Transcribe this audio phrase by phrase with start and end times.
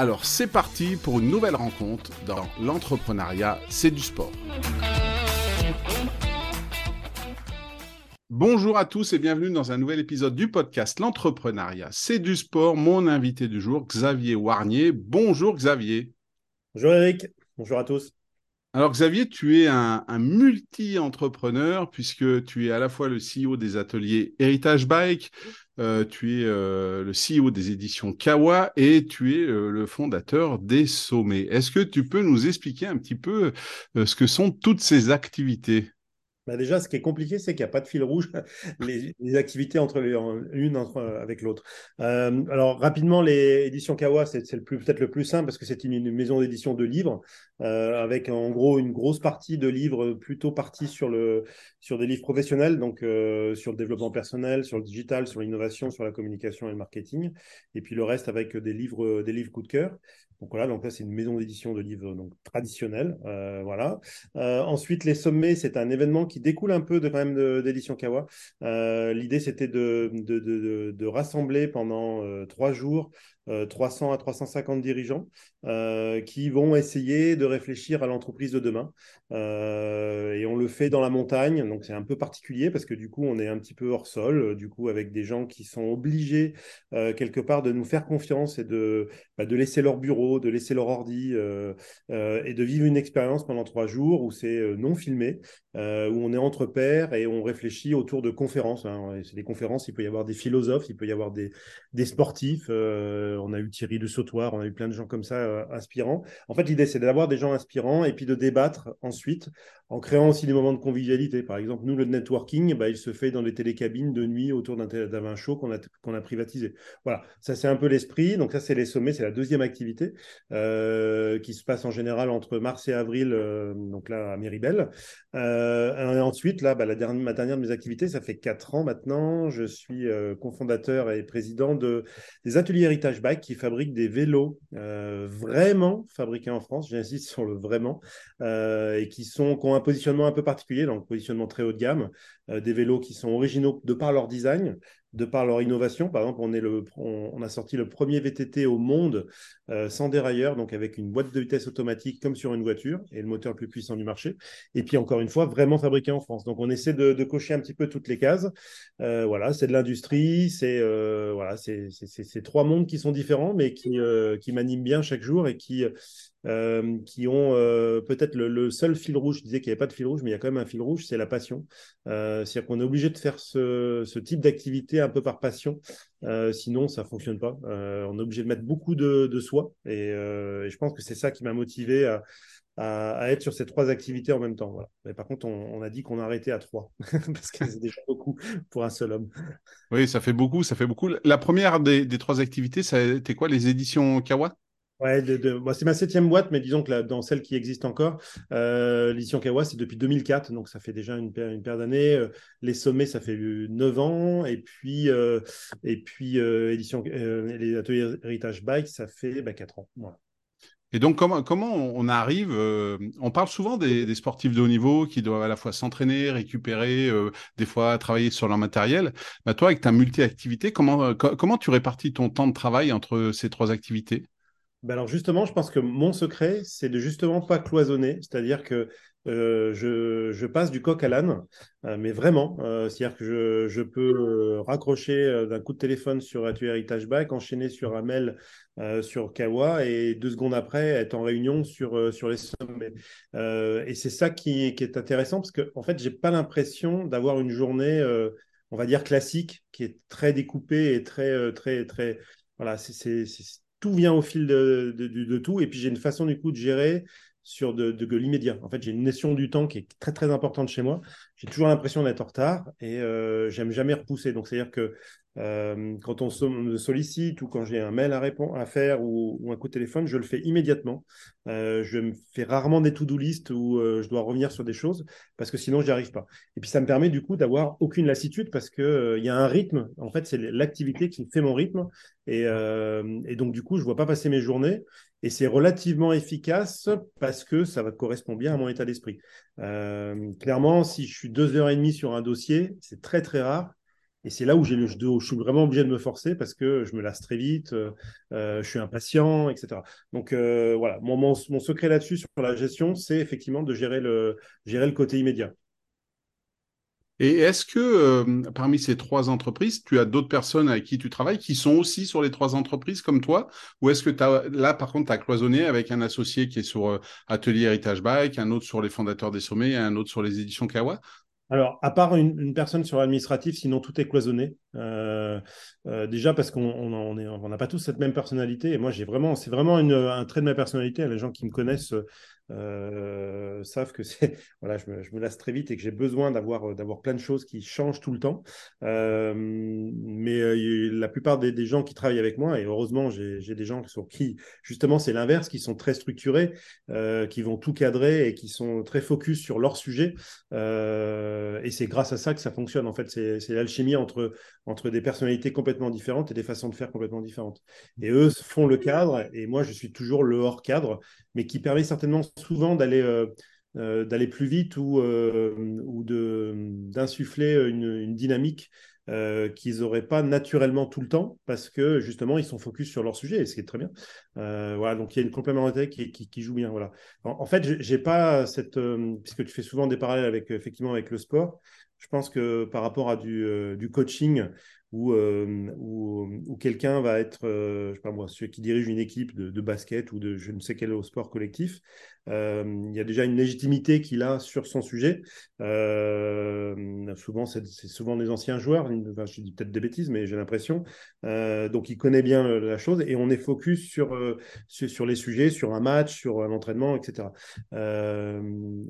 [0.00, 4.32] Alors c'est parti pour une nouvelle rencontre dans l'entrepreneuriat, c'est du sport.
[8.30, 12.76] Bonjour à tous et bienvenue dans un nouvel épisode du podcast L'entrepreneuriat, c'est du sport.
[12.76, 14.90] Mon invité du jour, Xavier Warnier.
[14.90, 16.14] Bonjour Xavier.
[16.74, 17.26] Bonjour Eric,
[17.58, 18.14] bonjour à tous.
[18.72, 23.76] Alors Xavier, tu es un, multi-entrepreneur puisque tu es à la fois le CEO des
[23.76, 25.32] ateliers Heritage Bike,
[25.80, 30.58] euh, tu es euh, le CEO des éditions Kawa et tu es euh, le fondateur
[30.58, 31.46] des Sommets.
[31.50, 33.52] Est-ce que tu peux nous expliquer un petit peu
[33.94, 35.90] ce que sont toutes ces activités?
[36.50, 38.32] Bah, déjà, ce qui est compliqué, c'est qu'il n'y a pas de fil rouge,
[38.80, 40.76] les, activités entre l'une
[41.22, 41.62] avec l'autre.
[42.00, 46.10] Euh, alors, rapidement, les éditions Kawa, c'est peut-être le plus simple parce que c'est une,
[46.10, 47.20] maison d'édition de livres,
[47.60, 51.44] euh, avec en gros une grosse partie de livres plutôt partie sur, le,
[51.78, 55.92] sur des livres professionnels, donc euh, sur le développement personnel, sur le digital, sur l'innovation,
[55.92, 57.30] sur la communication et le marketing.
[57.76, 59.96] Et puis le reste avec des livres, des livres coup de cœur.
[60.40, 64.00] Donc voilà, donc là c'est une maison d'édition de livres donc traditionnelle, euh, voilà.
[64.36, 67.94] Euh, ensuite les sommets, c'est un événement qui découle un peu de quand même d'édition
[67.94, 68.26] Kawa.
[68.62, 73.10] Euh, l'idée c'était de, de, de, de, rassembler pendant trois jours
[73.68, 75.26] 300 à 350 dirigeants
[76.26, 78.92] qui vont essayer de réfléchir à l'entreprise de demain.
[79.32, 83.10] et on le fait dans la montagne, donc c'est un peu particulier parce que du
[83.10, 85.84] coup on est un petit peu hors sol, du coup avec des gens qui sont
[85.84, 86.54] obligés
[86.90, 90.74] quelque part de nous faire confiance et de, bah, de laisser leur bureau de laisser
[90.74, 91.74] leur ordi euh,
[92.10, 95.40] euh, et de vivre une expérience pendant trois jours où c'est euh, non filmé,
[95.74, 98.86] où on est entre pairs et on réfléchit autour de conférences.
[98.86, 99.20] Hein.
[99.24, 101.50] C'est des conférences, il peut y avoir des philosophes, il peut y avoir des,
[101.92, 102.68] des sportifs.
[103.38, 106.22] On a eu Thierry de Sautoir, on a eu plein de gens comme ça inspirants.
[106.48, 109.50] En fait, l'idée, c'est d'avoir des gens inspirants et puis de débattre ensuite
[109.90, 111.42] en créant aussi des moments de convivialité.
[111.42, 114.76] Par exemple, nous, le networking, bah, il se fait dans les télécabines de nuit autour
[114.76, 116.74] d'un chaud qu'on a, qu'on a privatisé.
[117.04, 118.36] Voilà, ça c'est un peu l'esprit.
[118.36, 120.12] Donc ça, c'est les sommets, c'est la deuxième activité
[120.52, 124.90] euh, qui se passe en général entre mars et avril, euh, donc là à Méribel.
[125.34, 129.50] Euh, et ensuite, là, bah, ma dernière de mes activités, ça fait quatre ans maintenant.
[129.50, 130.06] Je suis
[130.40, 132.04] cofondateur et président de,
[132.44, 136.88] des ateliers Héritage Qui fabriquent des vélos vraiment fabriqués en France.
[136.88, 138.00] J'insiste sur le vraiment
[138.40, 141.78] et qui sont qui ont un positionnement un peu particulier, donc positionnement très haut de
[141.78, 142.10] gamme,
[142.50, 144.78] euh, des vélos qui sont originaux de par leur design,
[145.12, 146.08] de par leur innovation.
[146.08, 146.40] Par exemple,
[146.96, 149.26] on, a sorti le premier VTT au monde
[149.70, 153.20] euh, sans dérailleur, donc avec une boîte de vitesse automatique comme sur une voiture et
[153.20, 154.36] le moteur le plus puissant du marché.
[154.74, 156.44] Et puis encore une fois, vraiment fabriqué en France.
[156.44, 158.46] Donc on essaie de, cocher un petit peu toutes les cases.
[159.00, 160.80] Euh, voilà, c'est de l'industrie, c'est
[161.32, 163.98] voilà, c'est trois mondes qui sont différents, mais qui,
[164.40, 165.84] qui m'animent bien chaque jour et qui
[166.46, 169.38] euh, qui ont euh, peut-être le, seul fil rouge.
[169.38, 170.62] Je disais qu'il n'y avait pas de fil rouge, mais il y a quand même
[170.62, 171.66] un fil rouge, c'est la passion.
[172.06, 175.80] Euh, c'est-à-dire qu'on est obligé de faire ce, type d'activité un peu par passion,
[176.52, 177.56] sinon ça fonctionne pas.
[177.62, 181.44] on est obligé de mettre beaucoup de, soi, et, je pense que c'est ça qui
[181.44, 182.06] m'a motivé
[182.76, 184.78] à, être sur ces trois activités en même temps.
[185.04, 186.90] Mais par contre, on, a dit qu'on arrêtait à trois,
[187.32, 188.38] parce que c'est déjà beaucoup
[188.70, 189.28] pour un seul homme.
[189.90, 191.08] Oui, ça fait beaucoup, ça fait beaucoup.
[191.24, 193.48] La première des, des trois activités, ça a été quoi?
[193.48, 194.56] Les éditions Kawa?
[195.00, 195.24] Ouais,
[195.72, 198.20] c'est ma septième boîte, mais disons que dans celle qui existe encore,
[198.52, 202.14] euh, l'édition Kawa, c'est depuis 2004, donc ça fait déjà une paire, d'années.
[202.16, 202.28] Euh,
[202.60, 205.40] les sommets, ça fait 9 ans, et puis, euh,
[205.84, 209.88] et puis édition, les ateliers Heritage Bike, ça fait 4 bah, ans.
[209.96, 210.18] Voilà.
[210.92, 212.50] Et donc, comment, comment on arrive
[213.20, 217.08] On parle souvent des, sportifs de haut niveau qui doivent à la fois s'entraîner, récupérer,
[217.56, 219.14] des fois travailler sur leur matériel.
[219.46, 223.48] Bah, toi, avec ta multi-activité, comment, comment tu répartis ton temps de travail entre ces
[223.48, 224.26] trois activités?
[224.82, 228.88] Ben alors justement, je pense que mon secret, c'est de justement pas cloisonner, c'est-à-dire que
[229.26, 231.42] euh, je, passe du coq à l'âne,
[231.84, 236.46] euh, mais vraiment, euh, c'est-à-dire que je, je peux raccrocher d'un coup de téléphone sur
[236.46, 238.36] Atelier Heritage Back, enchaîner sur un mail
[239.02, 242.94] sur Kawa et deux secondes après être en réunion sur, sur les sommets.
[243.34, 247.40] et c'est ça qui, qui, est intéressant parce que en fait, j'ai pas l'impression d'avoir
[247.40, 248.02] une journée,
[248.70, 252.18] on va dire classique, qui est très découpée et très très très
[252.56, 253.24] voilà, c'est
[253.80, 255.60] tout vient au fil de, tout.
[255.60, 257.04] Et puis j'ai une façon du coup de gérer
[257.42, 258.58] sur de, de, l'immédiat.
[258.62, 261.00] En fait, j'ai une notion du temps qui est très très importante chez moi.
[261.36, 264.32] J'ai toujours l'impression d'être en retard et euh, j'aime jamais repousser.
[264.32, 264.94] Donc, c'est-à-dire que
[265.40, 269.50] euh, quand on me sollicite ou quand j'ai un mail à, répondre, à faire ou,
[269.50, 271.04] un coup de téléphone, je le fais immédiatement.
[271.48, 274.74] Euh, je me fais rarement des to-do list où euh, je dois revenir sur des
[274.74, 275.06] choses
[275.38, 276.26] parce que sinon, je n'y arrive pas.
[276.56, 279.36] Et puis, ça me permet du coup d'avoir aucune lassitude parce qu'il il y a
[279.36, 279.88] un rythme.
[279.96, 281.88] En fait, c'est l'activité qui fait mon rythme.
[282.26, 282.44] Et,
[283.36, 284.82] donc, du coup, je ne vois pas passer mes journées.
[285.22, 286.88] Et c'est relativement efficace
[287.18, 289.18] parce que ça correspond bien à mon état d'esprit.
[289.56, 293.74] Clairement, si je suis deux heures et demie sur un dossier, c'est très très rare.
[294.24, 294.74] Et c'est là où je
[295.20, 297.90] suis vraiment obligé de me forcer parce que je me lasse très vite, euh,
[298.32, 299.80] euh, je suis impatient, etc.
[300.12, 304.36] Donc voilà, mon, secret là-dessus sur la gestion, c'est effectivement de gérer le,
[304.94, 305.52] côté immédiat.
[307.20, 311.10] Et est-ce que euh, parmi ces trois entreprises, tu as d'autres personnes avec qui tu
[311.10, 313.48] travailles qui sont aussi sur les trois entreprises comme toi?
[313.82, 316.62] Ou est-ce que as, là, par contre, tu as cloisonné avec un associé qui est
[316.62, 320.08] sur euh, Atelier Heritage Bike, un autre sur les fondateurs des sommets et un autre
[320.08, 321.00] sur les éditions Kawa?
[321.50, 324.54] Alors, à part une, personne sur l'administratif, sinon tout est cloisonné.
[324.76, 325.40] Euh,
[326.06, 328.72] déjà parce qu'on n'a on pas tous cette même personnalité.
[328.72, 331.08] Et moi, j'ai vraiment, c'est vraiment un trait de ma personnalité.
[331.08, 331.94] Les gens qui me connaissent
[332.50, 335.90] euh, savent que c'est voilà, je me, je me, lasse très vite et que j'ai
[335.90, 338.42] besoin d'avoir euh, d'avoir plein de choses qui changent tout le temps.
[338.82, 340.56] Euh, mais
[340.90, 344.08] la plupart des, des, gens qui travaillent avec moi et heureusement j'ai des gens sur
[344.08, 346.52] qui justement c'est l'inverse, qui sont très structurés,
[347.30, 350.14] qui vont tout cadrer et qui sont très focus sur leur sujet.
[350.52, 352.86] et c'est grâce à ça que ça fonctionne.
[352.86, 354.32] En fait, c'est l'alchimie entre
[354.66, 357.60] entre des personnalités complètement différentes et des façons de faire complètement différentes.
[358.00, 361.00] Et eux font le cadre et moi je suis toujours le hors cadre,
[361.34, 363.26] mais qui permet certainement souvent d'aller euh,
[363.76, 365.54] euh, d'aller plus vite ou, euh,
[366.90, 368.70] d'insuffler une, dynamique
[369.56, 373.16] qu'ils n'auraient pas naturellement tout le temps parce que justement ils sont focus sur leur
[373.16, 373.90] sujet et ce qui est très bien.
[374.36, 376.70] voilà, donc il y a une complémentarité qui, joue bien.
[376.70, 376.92] Voilà.
[377.24, 378.78] En, fait, j'ai pas cette
[379.24, 381.60] puisque tu fais souvent des parallèles avec effectivement avec le sport.
[381.98, 384.44] Je pense que par rapport à du coaching
[384.92, 389.34] euh, où, quelqu'un va être, euh, je sais pas moi, celui qui dirige une équipe
[389.36, 391.80] de, basket ou de je ne sais quel sport collectif,
[392.28, 395.22] euh, il y a déjà une légitimité qu'il a sur son sujet.
[395.60, 398.90] Euh, souvent, c'est souvent des anciens joueurs.
[399.10, 400.84] Enfin, je dis peut-être des bêtises, mais j'ai l'impression.
[401.22, 404.16] Donc, il connaît bien la chose et on est focus sur,
[404.66, 407.28] sur, les sujets, sur un match, sur un entraînement, etc.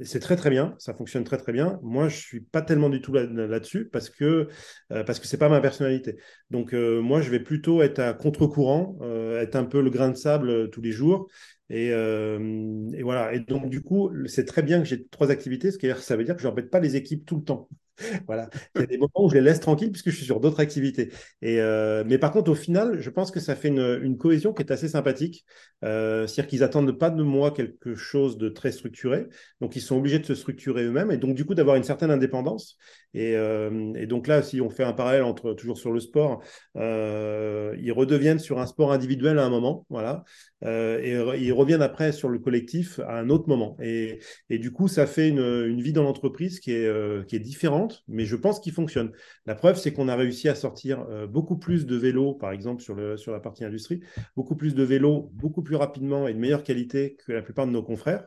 [0.02, 0.74] c'est très très bien.
[0.78, 1.78] Ça fonctionne très très bien.
[1.82, 4.48] Moi, je suis pas tellement du tout là-dessus parce que
[4.88, 6.16] parce que c'est pas ma personnalité.
[6.50, 8.98] Donc, moi, je vais plutôt être à contre-courant,
[9.38, 11.28] être un peu le grain de sable tous les jours
[11.70, 13.32] et, euh, voilà.
[13.32, 16.24] Et donc, du coup, c'est très bien que j'ai trois activités, ce qui ça veut
[16.24, 17.68] dire que je n'embête pas les équipes tout le temps.
[18.26, 18.48] voilà.
[18.74, 20.60] Il y a des moments où je les laisse tranquilles puisque je suis sur d'autres
[20.60, 21.12] activités.
[21.42, 24.62] Et, euh, mais par contre, au final, je pense que ça fait une, cohésion qui
[24.62, 25.44] est assez sympathique.
[25.84, 29.26] Euh, C'est-à-dire qu'ils attendent pas de moi quelque chose de très structuré.
[29.60, 32.10] Donc, ils sont obligés de se structurer eux-mêmes et donc, du coup, d'avoir une certaine
[32.10, 32.76] indépendance.
[33.14, 36.42] Et, euh, et, donc là, si on fait un parallèle entre toujours sur le sport,
[36.76, 39.86] euh, ils redeviennent sur un sport individuel à un moment.
[39.90, 40.24] Voilà.
[40.64, 43.76] Euh, et ils reviennent après sur le collectif à un autre moment.
[43.80, 48.24] Et, du coup, ça fait une, vie dans l'entreprise qui est, qui est différente, mais
[48.24, 49.10] je pense qu'il fonctionne.
[49.46, 52.94] La preuve, c'est qu'on a réussi à sortir beaucoup plus de vélos, par exemple sur,
[52.94, 54.00] le, sur la partie industrie,
[54.36, 57.72] beaucoup plus de vélos, beaucoup plus rapidement et de meilleure qualité que la plupart de
[57.72, 58.26] nos confrères,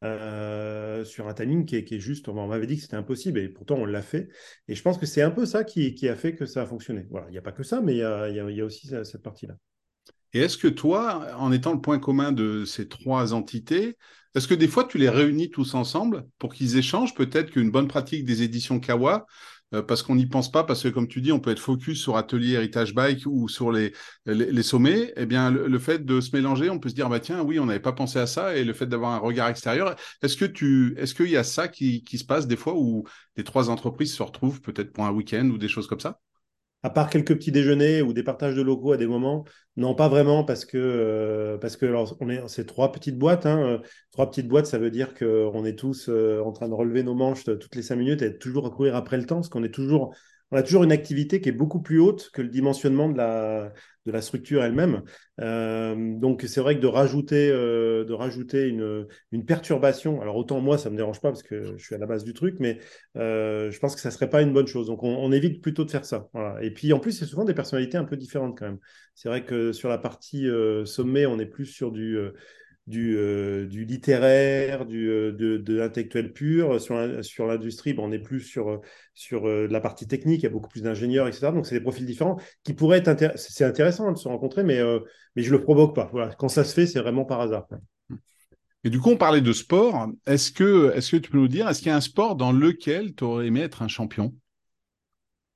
[0.00, 3.84] sur un timing qui est juste, on m'avait dit que c'était impossible, et pourtant on
[3.84, 4.21] l'a fait.
[4.68, 7.06] Et je pense que c'est un peu ça qui, a fait que ça a fonctionné.
[7.10, 9.54] Voilà, il n'y a pas que ça, mais il y a, aussi cette partie-là.
[10.32, 13.98] Et est-ce que toi, en étant le point commun de ces trois entités,
[14.34, 17.88] est-ce que des fois tu les réunis tous ensemble pour qu'ils échangent peut-être qu'une bonne
[17.88, 19.26] pratique des éditions Kawa,
[19.80, 22.16] parce qu'on n'y pense pas, parce que comme tu dis, on peut être focus sur
[22.16, 23.92] Atelier Heritage Bike ou sur les,
[24.26, 27.42] les, sommets, eh bien le, fait de se mélanger, on peut se dire, bah tiens,
[27.42, 30.36] oui, on n'avait pas pensé à ça, et le fait d'avoir un regard extérieur, est-ce
[30.36, 33.04] que tu, est-ce qu'il y a ça qui, qui se passe des fois où
[33.36, 36.20] les trois entreprises se retrouvent peut-être pour un week-end ou des choses comme ça?
[36.82, 39.44] À part quelques petits déjeuners ou des partages de locaux à des moments,
[39.76, 41.86] non, pas vraiment, parce que euh, parce que
[42.20, 43.46] on est c'est trois petites boîtes.
[43.46, 43.78] Hein, euh,
[44.10, 47.14] trois petites boîtes, ça veut dire qu'on est tous euh, en train de relever nos
[47.14, 49.74] manches toutes les cinq minutes et toujours à courir après le temps, parce qu'on est
[49.74, 50.14] toujours
[50.50, 53.72] on a toujours une activité qui est beaucoup plus haute que le dimensionnement de la,
[54.06, 55.02] de la structure elle-même.
[55.40, 60.60] Euh, donc c'est vrai que de rajouter, euh, de rajouter une, une, perturbation, alors autant
[60.60, 62.78] moi ça me dérange pas parce que je suis à la base du truc, mais
[63.16, 64.86] euh, je pense que ça serait pas une bonne chose.
[64.86, 66.28] Donc on, évite plutôt de faire ça.
[66.60, 68.78] Et puis en plus c'est souvent des personnalités un peu différentes quand même.
[69.14, 70.46] C'est vrai que sur la partie
[70.84, 72.18] sommet on est plus sur du
[72.86, 76.80] du, euh, du littéraire, euh, de, l'intellectuel pur.
[76.80, 78.80] Sur, sur l'industrie, on est plus sur,
[79.32, 81.52] euh, la partie technique, il y a beaucoup plus d'ingénieurs, etc.
[81.52, 85.46] Donc, c'est des profils différents qui pourraient être C'est intéressant de se rencontrer, mais, je
[85.46, 86.10] ne le provoque pas.
[86.38, 87.66] Quand ça se fait, c'est vraiment par hasard.
[88.84, 90.08] Et du coup, on parlait de sport.
[90.26, 93.22] Est-ce que tu peux nous dire, est-ce qu'il y a un sport dans lequel tu
[93.24, 94.34] aurais aimé être un champion?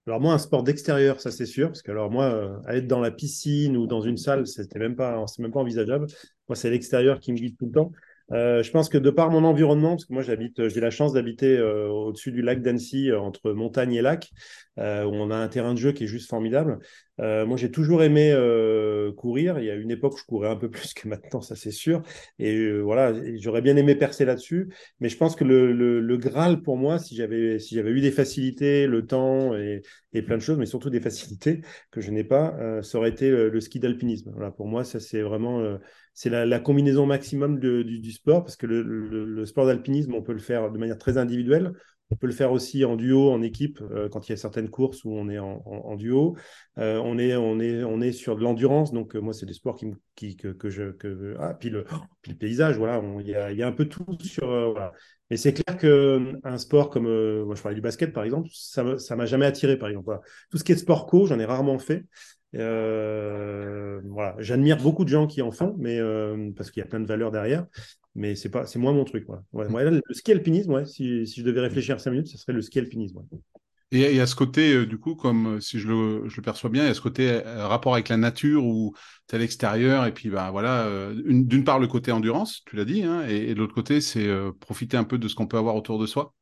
[0.07, 3.11] Alors moi, un sport d'extérieur, ça c'est sûr, parce que alors moi, être dans la
[3.11, 6.07] piscine ou dans une salle, c'était même pas, c'est même pas envisageable.
[6.49, 7.93] Moi, c'est l'extérieur qui me guide tout le temps.
[8.33, 11.13] Euh, je pense que de par mon environnement, parce que moi j'habite, j'ai la chance
[11.13, 14.31] d'habiter euh, au-dessus du lac d'Annecy, euh, entre montagne et lac,
[14.79, 16.79] où on a un terrain de jeu qui est juste formidable.
[17.19, 18.35] moi j'ai toujours aimé
[19.17, 19.59] courir.
[19.59, 21.71] Il y a une époque où je courais un peu plus que maintenant, ça c'est
[21.71, 22.03] sûr.
[22.39, 24.69] Et voilà, j'aurais bien aimé percer là-dessus.
[25.01, 28.11] Mais je pense que le, le, Graal pour moi, si j'avais si j'avais eu des
[28.11, 29.83] facilités, le temps et,
[30.23, 33.61] plein de choses, mais surtout des facilités que je n'ai pas, ça aurait été le,
[33.61, 34.31] ski d'alpinisme.
[34.35, 35.79] Voilà, pour moi, ça c'est vraiment
[36.17, 40.73] c'est la, combinaison maximum du, sport, parce que le, sport d'alpinisme, on peut le faire
[40.73, 41.75] de manière très individuelle.
[42.11, 44.71] On peut le faire aussi en duo, en équipe, euh, quand il y a certaines
[44.71, 46.37] courses où on est en, duo.
[46.79, 49.77] Euh, on, est, sur de l'endurance, donc euh, moi, c'est des sports
[50.15, 50.93] qui, que, je.
[50.93, 51.85] Que, ah, puis le,
[52.27, 54.75] le paysage, voilà, il y a, un peu tout sur.
[55.29, 57.09] Mais c'est clair qu'un sport comme.
[57.45, 60.19] moi, je parlais du basket, par exemple, ça ne m'a jamais attiré, par exemple.
[60.51, 62.07] Tout ce qui est sport co, j'en ai rarement fait.
[62.55, 66.89] Euh, voilà, j'admire beaucoup de gens qui en font, mais euh, parce qu'il y a
[66.89, 67.67] plein de valeurs derrière.
[68.15, 69.27] Mais c'est pas, c'est moins mon truc.
[69.53, 72.79] Le ski alpinisme, ouais, si, si, je devais réfléchir cinq minutes, ce serait le ski
[72.79, 73.21] alpinisme.
[73.93, 76.71] Et il y a ce côté, euh, du coup, comme si je le, je perçois
[76.71, 78.95] bien, il y a ce côté rapport avec la nature où
[79.29, 80.89] tu es à l'extérieur et puis bah, voilà,
[81.25, 84.29] d'une part le côté endurance, tu l'as dit, hein, et de l'autre côté, c'est
[84.61, 86.35] profiter un peu de ce qu'on peut avoir autour de soi.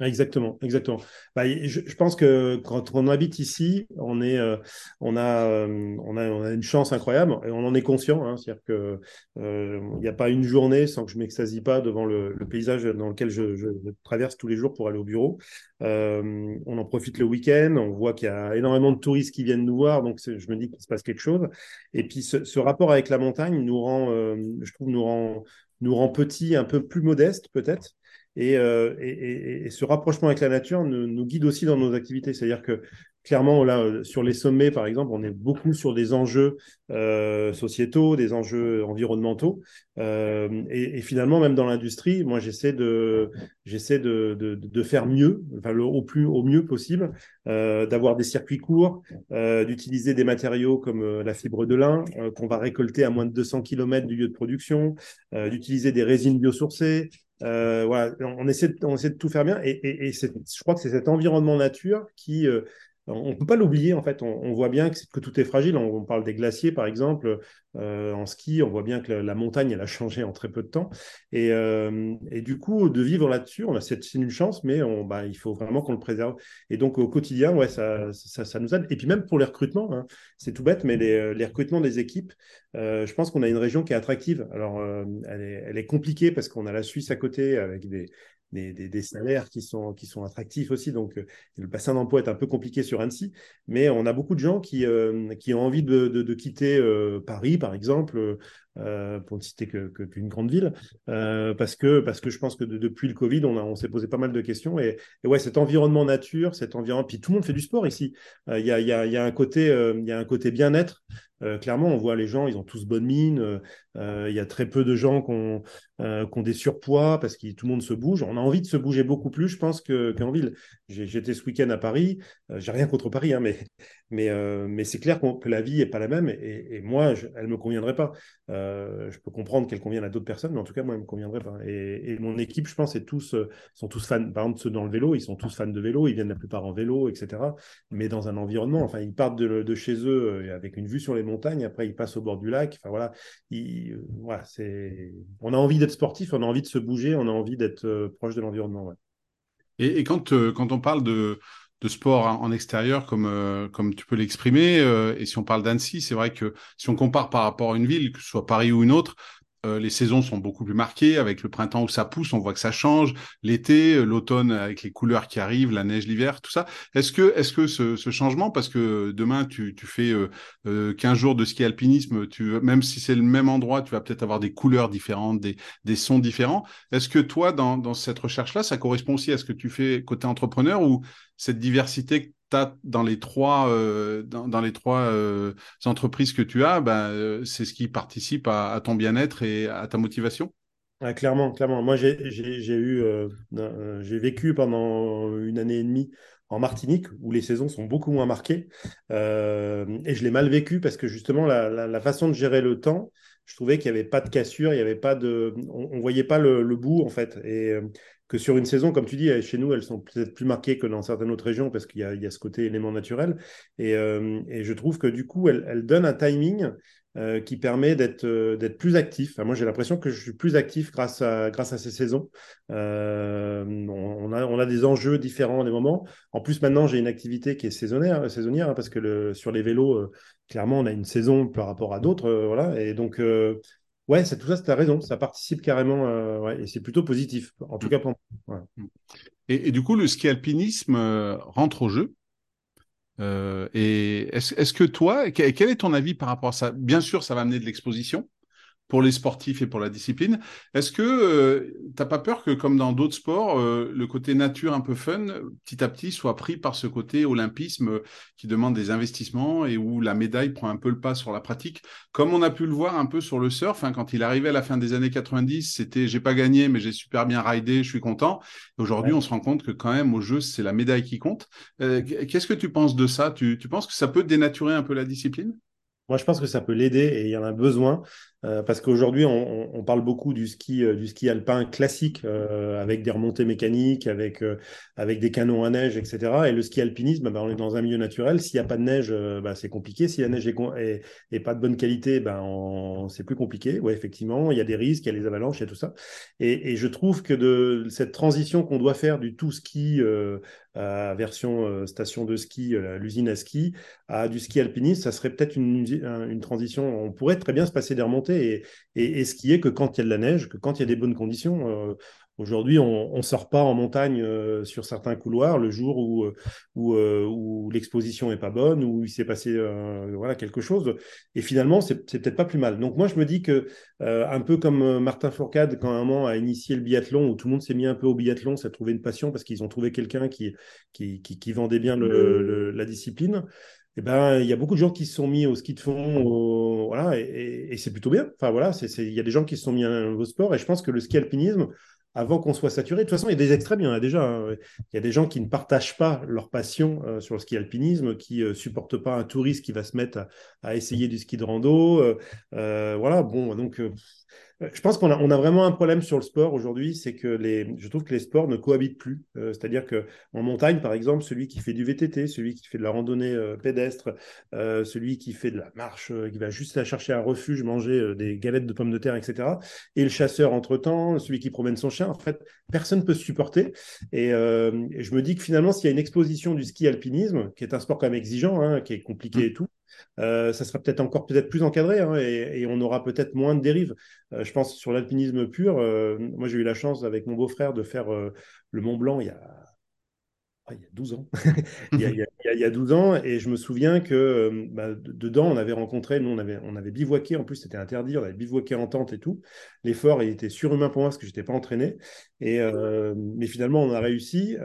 [0.00, 1.00] Exactement, exactement.
[1.34, 4.56] Bah, je, je, pense que quand on habite ici, on est, euh,
[5.00, 8.24] on, a, euh, on a, on a une chance incroyable et on en est conscient.
[8.24, 9.00] Hein, C'est-à-dire que
[9.40, 12.46] euh, il n'y a pas une journée sans que je m'extasie pas devant le, le,
[12.46, 13.66] paysage dans lequel je, je,
[14.04, 15.38] traverse tous les jours pour aller au bureau.
[15.80, 17.74] on en profite le week-end.
[17.76, 20.54] On voit qu'il y a énormément de touristes qui viennent nous voir, donc je me
[20.54, 21.48] dis qu'il se passe quelque chose.
[21.92, 25.42] Et puis ce, ce rapport avec la montagne nous rend, je trouve, nous rend,
[25.80, 27.96] nous rend petit, un peu plus modeste peut-être.
[28.38, 32.32] Euh, et, ce rapprochement avec la nature nous, guide aussi dans nos activités.
[32.32, 32.82] C'est-à-dire que
[33.24, 36.56] clairement, là, euh, sur les sommets, par exemple, on est beaucoup sur des enjeux
[36.90, 39.60] euh, sociétaux, des enjeux environnementaux.
[40.00, 43.30] Et, finalement, même dans l'industrie, moi, j'essaie de,
[43.66, 47.10] de, de, faire mieux, au, plus, au mieux possible,
[47.44, 52.04] d'avoir des circuits courts, d'utiliser des matériaux comme la fibre de lin,
[52.36, 54.94] qu'on va récolter à moins de 200 km du lieu de production,
[55.32, 59.60] d'utiliser des résines biosourcées, voilà, on essaie, de, on essaie de tout faire bien.
[59.62, 62.62] Et, et, et je crois que c'est cet environnement nature qui, euh,
[63.08, 64.22] on ne peut pas l'oublier en fait.
[64.22, 65.76] On, voit bien que, tout est fragile.
[65.76, 67.40] On, parle des glaciers par exemple.
[67.76, 70.62] Euh, en ski, on voit bien que la, montagne elle a changé en très peu
[70.62, 70.90] de temps.
[71.32, 75.82] Et, euh, du coup, de vivre là-dessus, c'est une chance, mais bah, il faut vraiment
[75.82, 76.34] qu'on le préserve.
[76.70, 78.86] Et donc au quotidien, ouais, ça, ça, nous aide.
[78.90, 82.32] Et puis même pour les recrutements, hein, c'est tout bête, mais les, recrutements des équipes,
[82.76, 84.46] euh, je pense qu'on a une région qui est attractive.
[84.52, 84.82] Alors
[85.28, 88.06] elle est compliquée parce qu'on a la Suisse à côté avec des
[88.52, 90.92] des, des, salaires qui sont, qui sont attractifs aussi.
[90.92, 91.26] Donc, euh,
[91.56, 93.32] le bassin d'emploi est un peu compliqué sur Annecy,
[93.66, 96.78] mais on a beaucoup de gens qui, euh, qui ont envie de, de, de quitter
[96.78, 98.38] euh, Paris, par exemple,
[98.78, 100.72] euh, pour ne citer qu'une grande ville,
[101.08, 104.06] euh, parce, que, parce que je pense que depuis le Covid, on, on s'est posé
[104.08, 104.78] pas mal de questions.
[104.78, 108.14] Et, ouais, cet environnement nature, cet environnement, puis tout le monde fait du sport ici.
[108.48, 111.02] Euh, il y, a, y, y, a, un côté, y a un côté bien-être.
[111.60, 113.60] clairement, on voit les gens, ils ont tous bonne mine.
[113.96, 115.62] Il y a très peu de gens qui ont,
[115.98, 118.22] qui ont des surpoids parce que tout le monde se bouge.
[118.22, 120.54] On a envie de se bouger beaucoup plus, je pense, qu'en ville.
[120.88, 122.18] J'étais ce week-end à Paris.
[122.56, 123.58] J'ai rien contre Paris, hein, mais,
[124.10, 124.30] mais,
[124.68, 126.28] mais c'est clair que la vie n'est pas la même.
[126.28, 128.12] Et, moi, elle ne me conviendrait pas.
[128.50, 131.02] Euh, je peux comprendre qu'elle convienne à d'autres personnes, mais en tout cas, moi, elle
[131.02, 131.58] me conviendrait pas.
[131.66, 134.30] Et, mon équipe, je pense, est tous, euh, sont tous fans.
[134.32, 136.34] Par exemple, ceux dans le vélo, ils sont tous fans de vélo, ils viennent la
[136.34, 137.42] plupart en vélo, etc.
[137.90, 141.14] Mais dans un environnement, enfin, ils partent de, chez eux euh, avec une vue sur
[141.14, 142.78] les montagnes, après, ils passent au bord du lac.
[142.80, 143.12] Enfin, voilà,
[145.40, 148.12] on a envie d'être sportif, on a envie de se bouger, on a envie d'être
[148.18, 148.92] proche de l'environnement.
[149.78, 151.38] Et, et quand, quand on parle de,
[151.80, 154.78] de sport en extérieur comme, euh, comme tu peux l'exprimer.
[154.80, 157.76] Euh, et si on parle d'Annecy, c'est vrai que si on compare par rapport à
[157.76, 159.16] une ville, que ce soit Paris ou une autre,
[159.66, 161.18] euh, les saisons sont beaucoup plus marquées.
[161.18, 163.14] Avec le printemps où ça pousse, on voit que ça change.
[163.42, 166.66] L'été, euh, l'automne avec les couleurs qui arrivent, la neige, l'hiver, tout ça.
[166.94, 171.12] Est-ce que, est-ce que ce, ce, changement, parce que demain tu, tu fais euh, 15
[171.12, 174.22] euh, jours de ski alpinisme, tu, même si c'est le même endroit, tu vas peut-être
[174.22, 176.64] avoir des couleurs différentes, des, des sons différents.
[176.92, 180.02] Est-ce que toi, dans, dans cette recherche-là, ça correspond aussi à ce que tu fais
[180.04, 181.02] côté entrepreneur ou
[181.36, 182.34] cette diversité
[182.84, 185.52] dans les trois, euh, dans, les trois euh,
[185.84, 189.86] entreprises que tu as, ben, euh, c'est ce qui participe à, ton bien-être et à
[189.86, 190.52] ta motivation?
[191.14, 191.82] Clairement, clairement.
[191.82, 192.18] Moi, j'ai
[192.74, 193.04] eu,
[193.52, 196.10] vécu pendant une année et demie
[196.48, 198.68] en Martinique, où les saisons sont beaucoup moins marquées.
[199.10, 203.12] et je l'ai mal vécu parce que justement, la, façon de gérer le temps,
[203.44, 206.00] je trouvais qu'il n'y avait pas de cassure, il y avait pas de, on, ne
[206.00, 207.38] voyait pas le, bout en fait.
[208.28, 210.86] Que sur une saison, comme tu dis, chez nous, elles sont peut-être plus marquées que
[210.86, 213.36] dans certaines autres régions parce qu'il y, a ce côté élément naturel.
[213.78, 216.70] Et, euh, je trouve que du coup, elles, donnent un timing
[217.16, 219.38] euh, qui permet d'être euh, plus actif.
[219.38, 222.28] moi, j'ai l'impression que je suis plus actif grâce à, à ces saisons.
[222.68, 226.06] on, a, des enjeux différents des moments.
[226.32, 229.62] En plus, maintenant, j'ai une activité qui est saisonnière, saisonnière hein, parce que sur les
[229.62, 230.12] vélos,
[230.50, 232.30] clairement, on a une saison par rapport à d'autres.
[232.30, 232.78] voilà.
[232.78, 233.18] Et donc,
[234.08, 235.00] Ouais, c'est tout ça, tu as raison.
[235.00, 237.90] Ça participe carrément euh, et c'est plutôt positif, en tout mm.
[237.90, 238.14] cas pour
[238.46, 238.66] moi.
[239.48, 242.14] Et, du coup, le ski alpinisme euh, rentre au jeu.
[243.20, 246.70] Euh, et est-ce que toi, quel est ton avis par rapport à ça?
[246.70, 248.28] Bien sûr, ça va amener de l'exposition
[248.88, 250.40] pour les sportifs et pour la discipline.
[250.74, 254.34] Est-ce que euh, tu n'as pas peur que, comme dans d'autres sports, euh, le côté
[254.34, 255.26] nature un peu fun,
[255.64, 258.02] petit à petit, soit pris par ce côté olympisme euh,
[258.36, 261.40] qui demande des investissements et où la médaille prend un peu le pas sur la
[261.40, 264.22] pratique, comme on a pu le voir un peu sur le surf, hein, quand il
[264.22, 267.42] arrivait à la fin des années 90, c'était j'ai pas gagné, mais j'ai super bien
[267.42, 268.40] ridé, je suis content.
[268.78, 271.48] Aujourd'hui, on se rend compte que quand même au jeu, c'est la médaille qui compte.
[271.78, 273.30] Qu'est-ce que tu penses de ça?
[273.30, 275.54] Tu, tu penses que ça peut dénaturer un peu la discipline?
[276.08, 278.02] Moi, je pense que ça peut l'aider et il y en a besoin.
[278.44, 283.02] Euh, parce qu'aujourd'hui, on, parle beaucoup du ski, euh, du ski alpin classique, euh, avec
[283.02, 284.44] des remontées mécaniques, avec,
[284.96, 286.46] avec des canons à neige, etc.
[286.46, 288.40] Et le ski alpinisme, bah, on est dans un milieu naturel.
[288.40, 289.12] S'il n'y a pas de neige,
[289.42, 290.06] bah, c'est compliqué.
[290.08, 293.80] Si la neige est, pas de bonne qualité, ben, c'est plus compliqué.
[293.80, 295.68] Oui, effectivement, il y a des risques, il y a les avalanches, il y a
[295.68, 295.94] tout ça.
[296.38, 300.00] Et, je trouve que de cette transition qu'on doit faire du tout ski
[300.78, 303.74] version station de ski, l'usine à ski,
[304.06, 307.04] à du ski alpiniste, ça serait peut-être une, transition.
[307.04, 310.02] On pourrait très bien se passer des remontées et, et, est que quand il y
[310.02, 311.94] a de la neige, que quand il y a des bonnes conditions, euh,
[312.38, 316.34] Aujourd'hui, on ne sort pas en montagne euh, sur certains couloirs le jour où, euh,
[316.76, 319.58] où, où l'exposition n'est pas bonne, où il s'est passé
[320.12, 320.94] voilà, quelque chose.
[321.34, 322.78] Et finalement, c'est peut-être pas plus mal.
[322.78, 323.66] Donc moi, je me dis que,
[324.00, 327.52] un peu comme Martin Fourcade, quand un moment a initié le biathlon, où tout le
[327.52, 329.68] monde s'est mis un peu au biathlon, ça a trouvé une passion parce qu'ils ont
[329.68, 330.54] trouvé quelqu'un qui,
[330.92, 333.42] qui, qui, vendait bien le, la discipline.
[333.96, 335.80] Eh ben, il y a beaucoup de gens qui se sont mis au ski de
[335.80, 338.30] fond, voilà, et, c'est plutôt bien.
[338.36, 340.54] Enfin, voilà, il y a des gens qui se sont mis à un nouveau sport,
[340.54, 341.66] et je pense que le ski alpinisme,
[342.18, 343.92] avant qu'on soit saturé, de toute façon, il y a des extrêmes, il y en
[343.92, 344.24] a déjà.
[344.24, 344.56] Hein.
[344.92, 347.56] Il y a des gens qui ne partagent pas leur passion euh, sur le ski
[347.56, 350.26] alpinisme, qui ne euh, supportent pas un touriste qui va se mettre
[350.64, 352.02] à, essayer du ski de rando.
[352.54, 353.80] Euh, voilà, bon, donc
[354.60, 357.28] je pense qu'on a, on a vraiment un problème sur le sport aujourd'hui, c'est que
[357.28, 359.22] les, je trouve que les sports ne cohabitent plus.
[359.36, 362.78] Euh, c'est-à-dire que en montagne, par exemple, celui qui fait du VTT, celui qui fait
[362.78, 364.14] de la randonnée euh, pédestre,
[364.52, 368.36] celui qui fait de la marche, qui va juste à chercher un refuge, manger des
[368.38, 369.48] galettes de pommes de terre, etc.
[369.94, 373.24] Et le chasseur entre-temps, celui qui promène son chien, en fait, personne ne peut se
[373.24, 373.72] supporter.
[374.12, 377.64] Et, je me dis que finalement, s'il y a une exposition du ski alpinisme, qui
[377.64, 379.66] est un sport quand même exigeant, hein, qui est compliqué et tout,
[380.18, 383.94] ça sera peut-être encore peut-être plus encadré hein, et, on aura peut-être moins de dérives.
[384.32, 387.72] Euh, je pense sur l'alpinisme pur, euh, moi j'ai eu la chance avec mon beau-frère
[387.72, 388.32] de faire euh,
[388.70, 389.40] le Mont Blanc il y a
[390.70, 391.26] il y a 12 ans.
[391.92, 395.46] il, y a, il, y a, 12 ans, et je me souviens que bah, dedans,
[395.46, 398.34] on avait rencontré, nous, on avait, on avait bivouaqué, en plus, c'était interdit, on avait
[398.34, 399.40] bivouaqué en tente et tout.
[399.82, 401.96] L'effort, il était surhumain pour moi parce que je n'étais pas entraîné.
[402.42, 402.60] Et,
[403.16, 404.58] mais finalement, on a réussi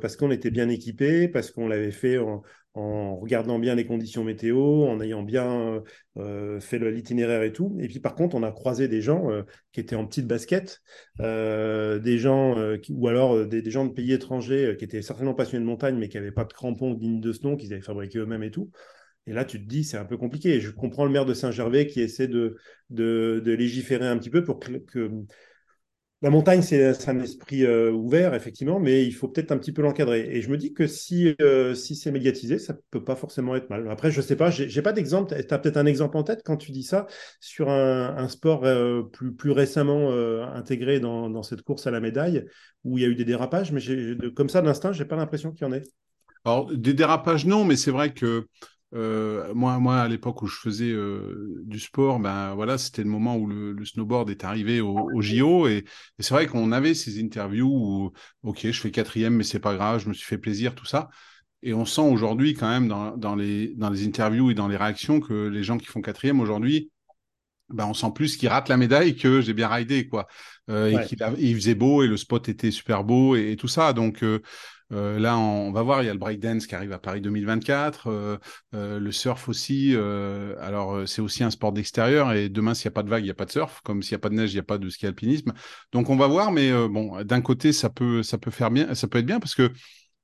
[0.00, 2.42] parce qu'on était bien équipé, parce qu'on l'avait fait en,
[2.74, 5.82] en regardant bien les conditions météo, en ayant bien
[6.16, 7.76] euh, fait l'itinéraire et tout.
[7.80, 10.80] Et puis par contre, on a croisé des gens euh, qui étaient en petite basket,
[11.20, 12.56] euh, des gens
[12.90, 16.16] ou alors des, gens de pays étrangers qui étaient certainement passionnés de montagne, mais qui
[16.16, 18.70] n'avaient pas de crampons dignes de snow, qu'ils avaient fabriqué eux-mêmes et tout.
[19.26, 20.60] Et là, tu te dis, c'est un peu compliqué.
[20.60, 22.56] Je comprends le maire de Saint-Gervais qui essaie de,
[22.90, 25.10] légiférer un petit peu pour que
[26.22, 29.82] la montagne, c'est un esprit euh, ouvert, effectivement, mais il faut peut-être un petit peu
[29.82, 30.28] l'encadrer.
[30.30, 33.90] Et je me dis que si, euh, c'est médiatisé, ça peut pas forcément être mal.
[33.90, 35.34] Après, je sais pas, j'ai pas d'exemple.
[35.34, 37.08] Tu as peut-être un exemple en tête quand tu dis ça
[37.40, 40.12] sur un, sport euh, plus, récemment
[40.54, 42.44] intégré dans, cette course à la médaille
[42.84, 43.80] où il y a eu des dérapages, mais
[44.36, 45.82] comme ça, d'instinct, j'ai pas l'impression qu'il y en ait.
[46.44, 48.46] Alors, des dérapages, non, mais c'est vrai que
[48.92, 50.94] moi, moi, à l'époque où je faisais
[51.64, 55.84] du sport, ben voilà, c'était le moment où le, snowboard est arrivé au, JO et,
[56.18, 60.00] c'est vrai qu'on avait ces interviews où, ok, je fais quatrième, mais c'est pas grave,
[60.02, 61.08] je me suis fait plaisir, tout ça.
[61.62, 64.76] Et on sent aujourd'hui quand même dans, dans, les, dans les interviews et dans les
[64.76, 66.90] réactions que les gens qui font quatrième aujourd'hui,
[67.68, 70.26] ben on sent plus qu'ils ratent la médaille que j'ai bien raidé quoi.
[70.68, 73.92] Euh, et qu'il il faisait beau et le spot était super beau et, tout ça.
[73.92, 74.22] Donc
[74.92, 77.20] euh, euh, là, on, va voir, il y a le breakdance qui arrive à Paris
[77.20, 78.38] 2024,
[78.72, 79.94] le surf aussi.
[80.60, 83.26] alors c'est aussi un sport d'extérieur et demain s'il n'y a pas de vague, il
[83.26, 84.64] n'y a pas de surf, comme s'il n'y a pas de neige, il n'y a
[84.64, 85.52] pas de ski alpinisme.
[85.92, 89.08] Donc on va voir, mais bon, d'un côté ça peut ça peut faire bien, ça
[89.08, 89.70] peut être bien parce que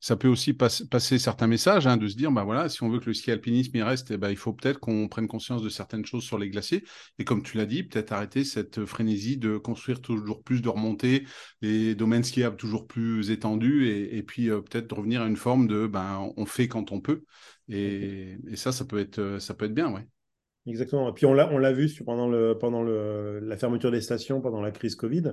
[0.01, 3.01] ça peut aussi passer certains messages, hein, de se dire, bah voilà, si on veut
[3.01, 5.69] que le ski alpinisme y reste, eh ben, il faut peut-être qu'on prenne conscience de
[5.69, 6.85] certaines choses sur les glaciers.
[7.19, 11.27] Et comme tu l'as dit, peut-être arrêter cette frénésie de construire toujours plus de remontées,
[11.63, 15.89] les domaines skiables toujours plus étendus, et, puis euh, peut-être revenir à une forme de,
[15.89, 17.25] ben, on fait quand on peut.
[17.69, 20.07] Et, ça, ça peut être, ça peut être bien, ouais.
[20.67, 21.09] Exactement.
[21.09, 24.41] Et puis on l'a, on l'a vu pendant, le, pendant le, la fermeture des stations,
[24.41, 25.33] pendant la crise Covid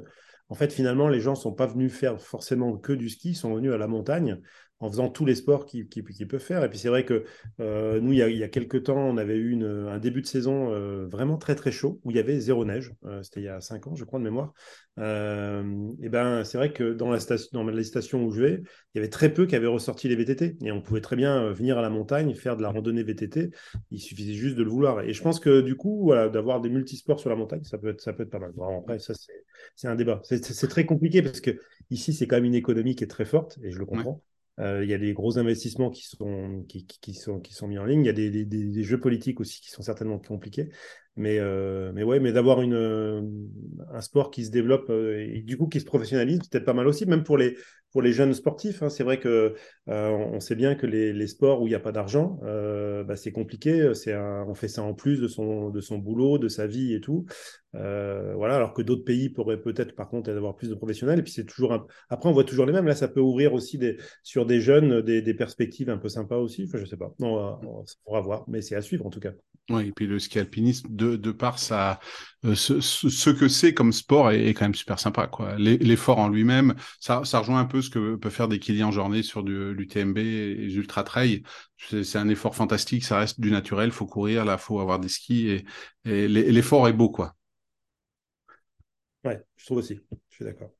[0.50, 3.36] en fait, finalement, les gens ne sont pas venus faire forcément que du ski, ils
[3.36, 4.40] sont venus à la montagne
[4.80, 5.88] en faisant tous les sports qu'ils
[6.28, 6.64] peuvent faire.
[6.64, 7.24] Et puis c'est vrai que
[7.60, 11.08] euh, nous, il y, a, quelques temps, on avait eu un début de saison euh,
[11.08, 12.94] vraiment très très chaud, où il y avait zéro neige.
[13.06, 14.54] Euh, c'était il y a cinq ans, je crois, de mémoire.
[14.98, 19.00] et ben, c'est vrai que dans, la station, les stations où je vais, il y
[19.00, 20.58] avait très peu qui avaient ressorti les VTT.
[20.62, 23.52] Et on pouvait très bien venir à la montagne, faire de la randonnée VTT.
[23.92, 25.02] Il suffisait juste de le vouloir.
[25.02, 28.02] Et je pense que du coup, d'avoir des multisports sur la montagne, ça peut être,
[28.02, 28.54] ça peut être pas mal.
[29.00, 29.45] ça, c'est
[29.84, 30.22] un débat.
[30.24, 33.60] C'est très compliqué parce que ici, c'est quand même une économie qui est très forte,
[33.64, 34.22] et je le comprends.
[34.60, 37.78] Euh, il y a des gros investissements qui sont, qui, qui, sont, qui sont mis
[37.78, 38.02] en ligne.
[38.02, 40.70] Il y a des, des, des, jeux politiques aussi qui sont certainement compliqués.
[41.18, 43.40] Mais, euh, mais ouais, mais d'avoir une,
[43.94, 46.88] un sport qui se développe euh, et du coup qui se professionnalise, peut-être pas mal
[46.88, 47.56] aussi, même pour les,
[47.92, 48.84] pour les jeunes sportifs.
[48.84, 48.90] Hein.
[48.90, 49.56] C'est vrai que
[49.88, 53.32] on sait bien que les, les sports où il n'y a pas d'argent, bah, c'est
[53.32, 53.94] compliqué.
[53.94, 57.00] C'est on fait ça en plus de son, de son boulot, de sa vie et
[57.00, 57.26] tout.
[57.72, 61.20] voilà, alors que d'autres pays pourraient peut-être par contre avoir plus de professionnels.
[61.20, 61.86] Et puis c'est toujours un...
[62.10, 62.88] après on voit toujours les mêmes.
[62.88, 66.38] Là, ça peut ouvrir aussi des, sur des jeunes des, des perspectives un peu sympas
[66.38, 66.66] aussi.
[66.68, 67.14] Enfin, je sais pas.
[67.20, 69.32] Non, on, pourra voir, mais c'est à suivre en tout cas.
[69.70, 72.00] Oui, et puis le ski alpinisme, de, de par sa,
[72.46, 75.30] euh, ce, que c'est comme sport, est, quand même super sympa.
[75.58, 79.42] L'effort en lui-même, ça, rejoint un peu ce que peut faire des Kilian journée sur
[79.42, 81.44] l'UTMB et les ultra trail.
[81.78, 85.50] C'est un effort fantastique, ça reste du naturel, faut courir, là, faut avoir des skis
[85.50, 85.66] et,
[86.06, 87.36] et l'effort est beau, quoi.
[89.24, 90.00] Ouais, je trouve aussi.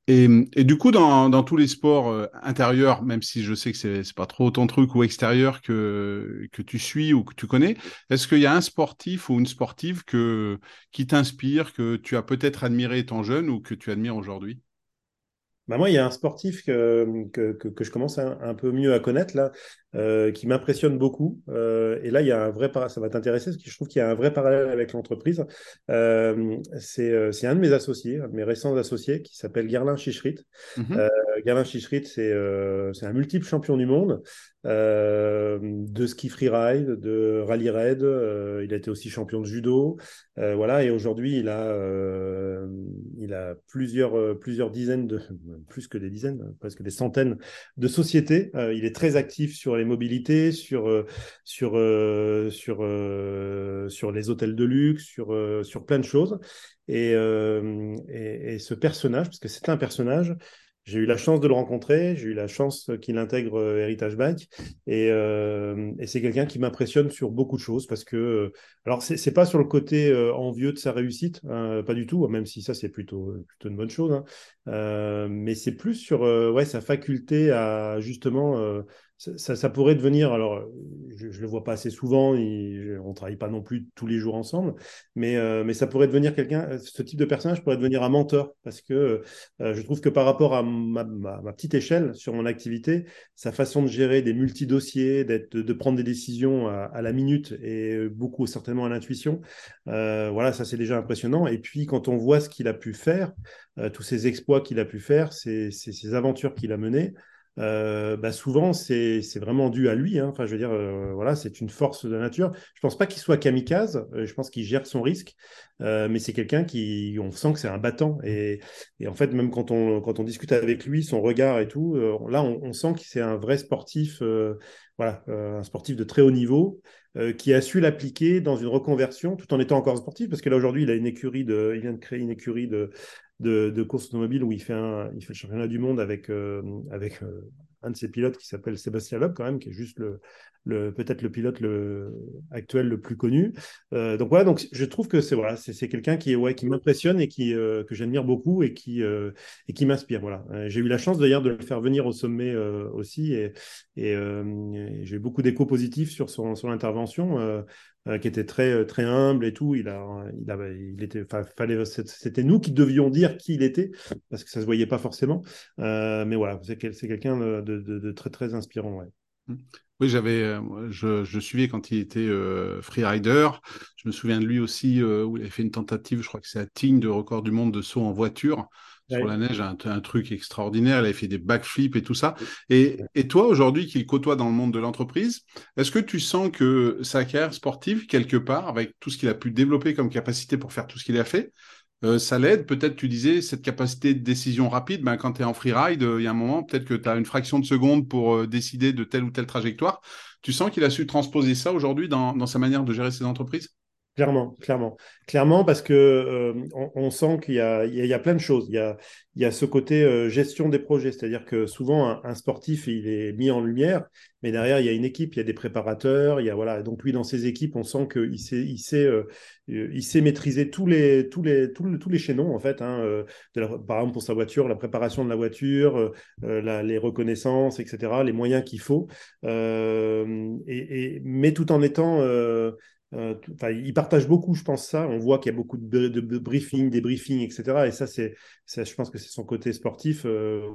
[0.08, 0.28] Et,
[0.64, 3.98] du coup, dans, dans tous les sports euh, intérieurs, même si je sais que c'est
[3.98, 7.76] n'est pas trop ton truc, ou extérieur que, que tu suis ou que tu connais,
[8.10, 10.60] est-ce qu'il y a un sportif ou une sportive que,
[10.92, 14.60] qui t'inspire, que tu as peut-être admiré étant jeune ou que tu admires aujourd'hui?
[15.68, 18.94] Bah moi, il y a un sportif que, que, que, je commence un, peu mieux
[18.94, 19.50] à connaître, là,
[19.96, 21.40] euh, qui m'impressionne beaucoup.
[21.48, 23.88] Euh, et là, il y a un vrai ça va t'intéresser, parce que je trouve
[23.88, 25.44] qu'il y a un vrai parallèle avec l'entreprise.
[25.90, 30.38] Euh, c'est un de mes associés, un de mes récents associés, qui s'appelle Gerlin Chichrit.
[30.76, 31.08] Mm
[31.44, 34.22] Gerlin Chichrit, c'est un multiple champion du monde
[34.66, 38.00] de ski freeride, de rally raid.
[38.00, 39.96] il a été aussi champion de judo.
[40.36, 41.76] voilà, et aujourd'hui, il a,
[43.18, 45.20] il a plusieurs, plusieurs dizaines de
[45.68, 47.38] plus que des dizaines, presque des centaines
[47.76, 48.50] de sociétés.
[48.54, 51.06] Euh, il est très actif sur les mobilités, sur, euh,
[51.44, 52.78] sur, euh, sur,
[53.90, 56.38] sur les hôtels de luxe, sur, sur plein de choses.
[56.88, 60.34] Et, et, et ce personnage, parce que c'est un personnage,
[60.86, 64.16] j'ai eu la chance de le rencontrer, j'ai eu la chance qu'il intègre euh, Heritage
[64.16, 64.46] Bank
[64.86, 68.52] et, euh, et c'est quelqu'un qui m'impressionne sur beaucoup de choses parce que, euh,
[68.86, 72.46] alors c'est pas sur le côté envieux de sa réussite, hein, pas du tout, même
[72.46, 74.12] si ça c'est plutôt, plutôt une bonne chose,
[74.66, 78.84] hein, mais c'est plus sur ouais, sa faculté à justement
[79.18, 80.68] ça, pourrait devenir, alors
[81.16, 84.18] je ne le vois pas assez souvent, on ne travaille pas non plus tous les
[84.18, 84.74] jours ensemble,
[85.14, 88.54] mais, euh, mais ça pourrait devenir quelqu'un, ce type de personnage pourrait devenir un mentor,
[88.62, 89.22] parce que
[89.62, 91.04] euh, je trouve que par rapport à ma,
[91.52, 96.04] petite échelle sur mon activité, sa façon de gérer des multi-dossiers, de, de prendre des
[96.04, 99.40] décisions à, la minute et beaucoup certainement à l'intuition,
[99.88, 101.46] euh, voilà, ça c'est déjà impressionnant.
[101.46, 103.32] Et puis quand on voit ce qu'il a pu faire,
[103.92, 107.14] tous ces exploits qu'il a pu faire, ces, ces aventures qu'il a menées,
[107.58, 110.18] euh, bah souvent c'est vraiment dû à lui.
[110.18, 110.28] Hein.
[110.28, 112.52] Enfin, je veux dire, euh, voilà, c'est une force de nature.
[112.74, 114.06] Je pense pas qu'il soit kamikaze.
[114.14, 115.34] Euh, je pense qu'il gère son risque,
[115.80, 118.18] mais c'est quelqu'un qui, on sent que c'est un battant.
[118.24, 118.60] Et,
[119.00, 121.96] et, en fait, même quand on quand on discute avec lui, son regard et tout,
[122.28, 124.22] là, on, on sent que c'est un vrai sportif.
[124.98, 126.80] voilà, un sportif de très haut niveau
[127.38, 130.56] qui a su l'appliquer dans une reconversion tout en étant encore sportif parce que là
[130.56, 132.90] aujourd'hui il a une écurie de, il vient de créer une écurie de
[133.40, 134.74] de, course automobile où il fait,
[135.14, 137.42] il fait le championnat du monde avec, euh, avec euh,
[137.82, 140.20] un de ses pilotes qui s'appelle Sébastien Loeb, quand même, qui est juste le,
[140.64, 142.14] le peut-être le pilote le,
[142.50, 143.52] actuel le plus connu.
[143.92, 147.20] Euh, donc voilà, donc je trouve que c'est voilà, c'est quelqu'un qui, ouais, qui m'impressionne
[147.20, 150.20] et qui, que j'admire beaucoup et qui, et qui m'inspire.
[150.20, 150.44] Voilà.
[150.68, 153.52] J'ai eu la chance d'ailleurs de le faire venir au sommet aussi et,
[153.96, 154.16] et,
[155.02, 157.64] j'ai eu beaucoup d'échos positifs sur son, son intervention.
[158.20, 159.74] Qui était très très humble et tout.
[159.74, 161.24] Il a, il était,
[161.56, 163.90] fallait, c'était nous qui devions dire qui il était
[164.30, 165.42] parce que ça se voyait pas forcément.
[165.78, 168.98] mais voilà, c'est quelqu'un de, de, de, très très inspirant.
[168.98, 169.06] Ouais.
[169.48, 169.56] Mmh.
[169.98, 173.48] Oui, j'avais, euh, je, je, suivais quand il était euh, freerider.
[173.96, 176.40] Je me souviens de lui aussi euh, où il avait fait une tentative, je crois
[176.40, 178.68] que c'est à Tignes, de record du monde de saut en voiture
[179.08, 180.96] sur la neige, un, un, truc extraordinaire.
[180.98, 182.34] Il avait fait des backflips et tout ça.
[182.70, 185.42] Et, et toi, aujourd'hui, qu'il côtoie dans le monde de l'entreprise,
[185.76, 189.34] est-ce que tu sens que sa carrière sportive, quelque part, avec tout ce qu'il a
[189.34, 191.52] pu développer comme capacité pour faire tout ce qu'il a fait,
[192.04, 192.66] euh, ça l'aide?
[192.66, 196.20] Peut-être, tu disais, cette capacité de décision rapide, ben, quand tu es en freeride, euh,
[196.20, 198.46] il y a un moment, peut-être que tu as une fraction de seconde pour euh,
[198.46, 200.00] décider de telle ou telle trajectoire.
[200.42, 203.70] Tu sens qu'il a su transposer ça aujourd'hui dans, sa manière de gérer ses entreprises?
[204.16, 204.96] Clairement, clairement.
[205.26, 208.66] Clairement, parce que on, sent qu'il y, y, a plein de choses.
[208.70, 208.96] Il y a,
[209.34, 213.06] il y a ce côté euh, gestion des projets, c'est-à-dire que souvent un, sportif il
[213.06, 214.06] est mis en lumière,
[214.42, 216.54] mais derrière il y a une équipe, il y a des préparateurs, il y a
[216.54, 216.82] voilà.
[216.82, 219.28] Donc lui dans ses équipes, on sent qu'il sait, il sait, euh,
[219.68, 222.80] il sait maîtriser tous les tous les tous, les chaînons en fait.
[222.80, 223.24] Hein, euh,
[223.54, 228.64] par exemple pour sa voiture, la préparation de la voiture, les reconnaissances, etc., les moyens
[228.64, 229.08] qu'il faut,
[229.44, 232.22] et, mais tout en étant
[233.16, 233.34] euh,
[233.72, 235.08] il partage beaucoup, je pense, ça.
[235.08, 237.86] On voit qu'il y a beaucoup de, de, briefings, des etc.
[237.86, 238.34] Et ça, c'est,
[238.66, 240.22] je pense que c'est son côté sportif.
[240.26, 240.66] Euh,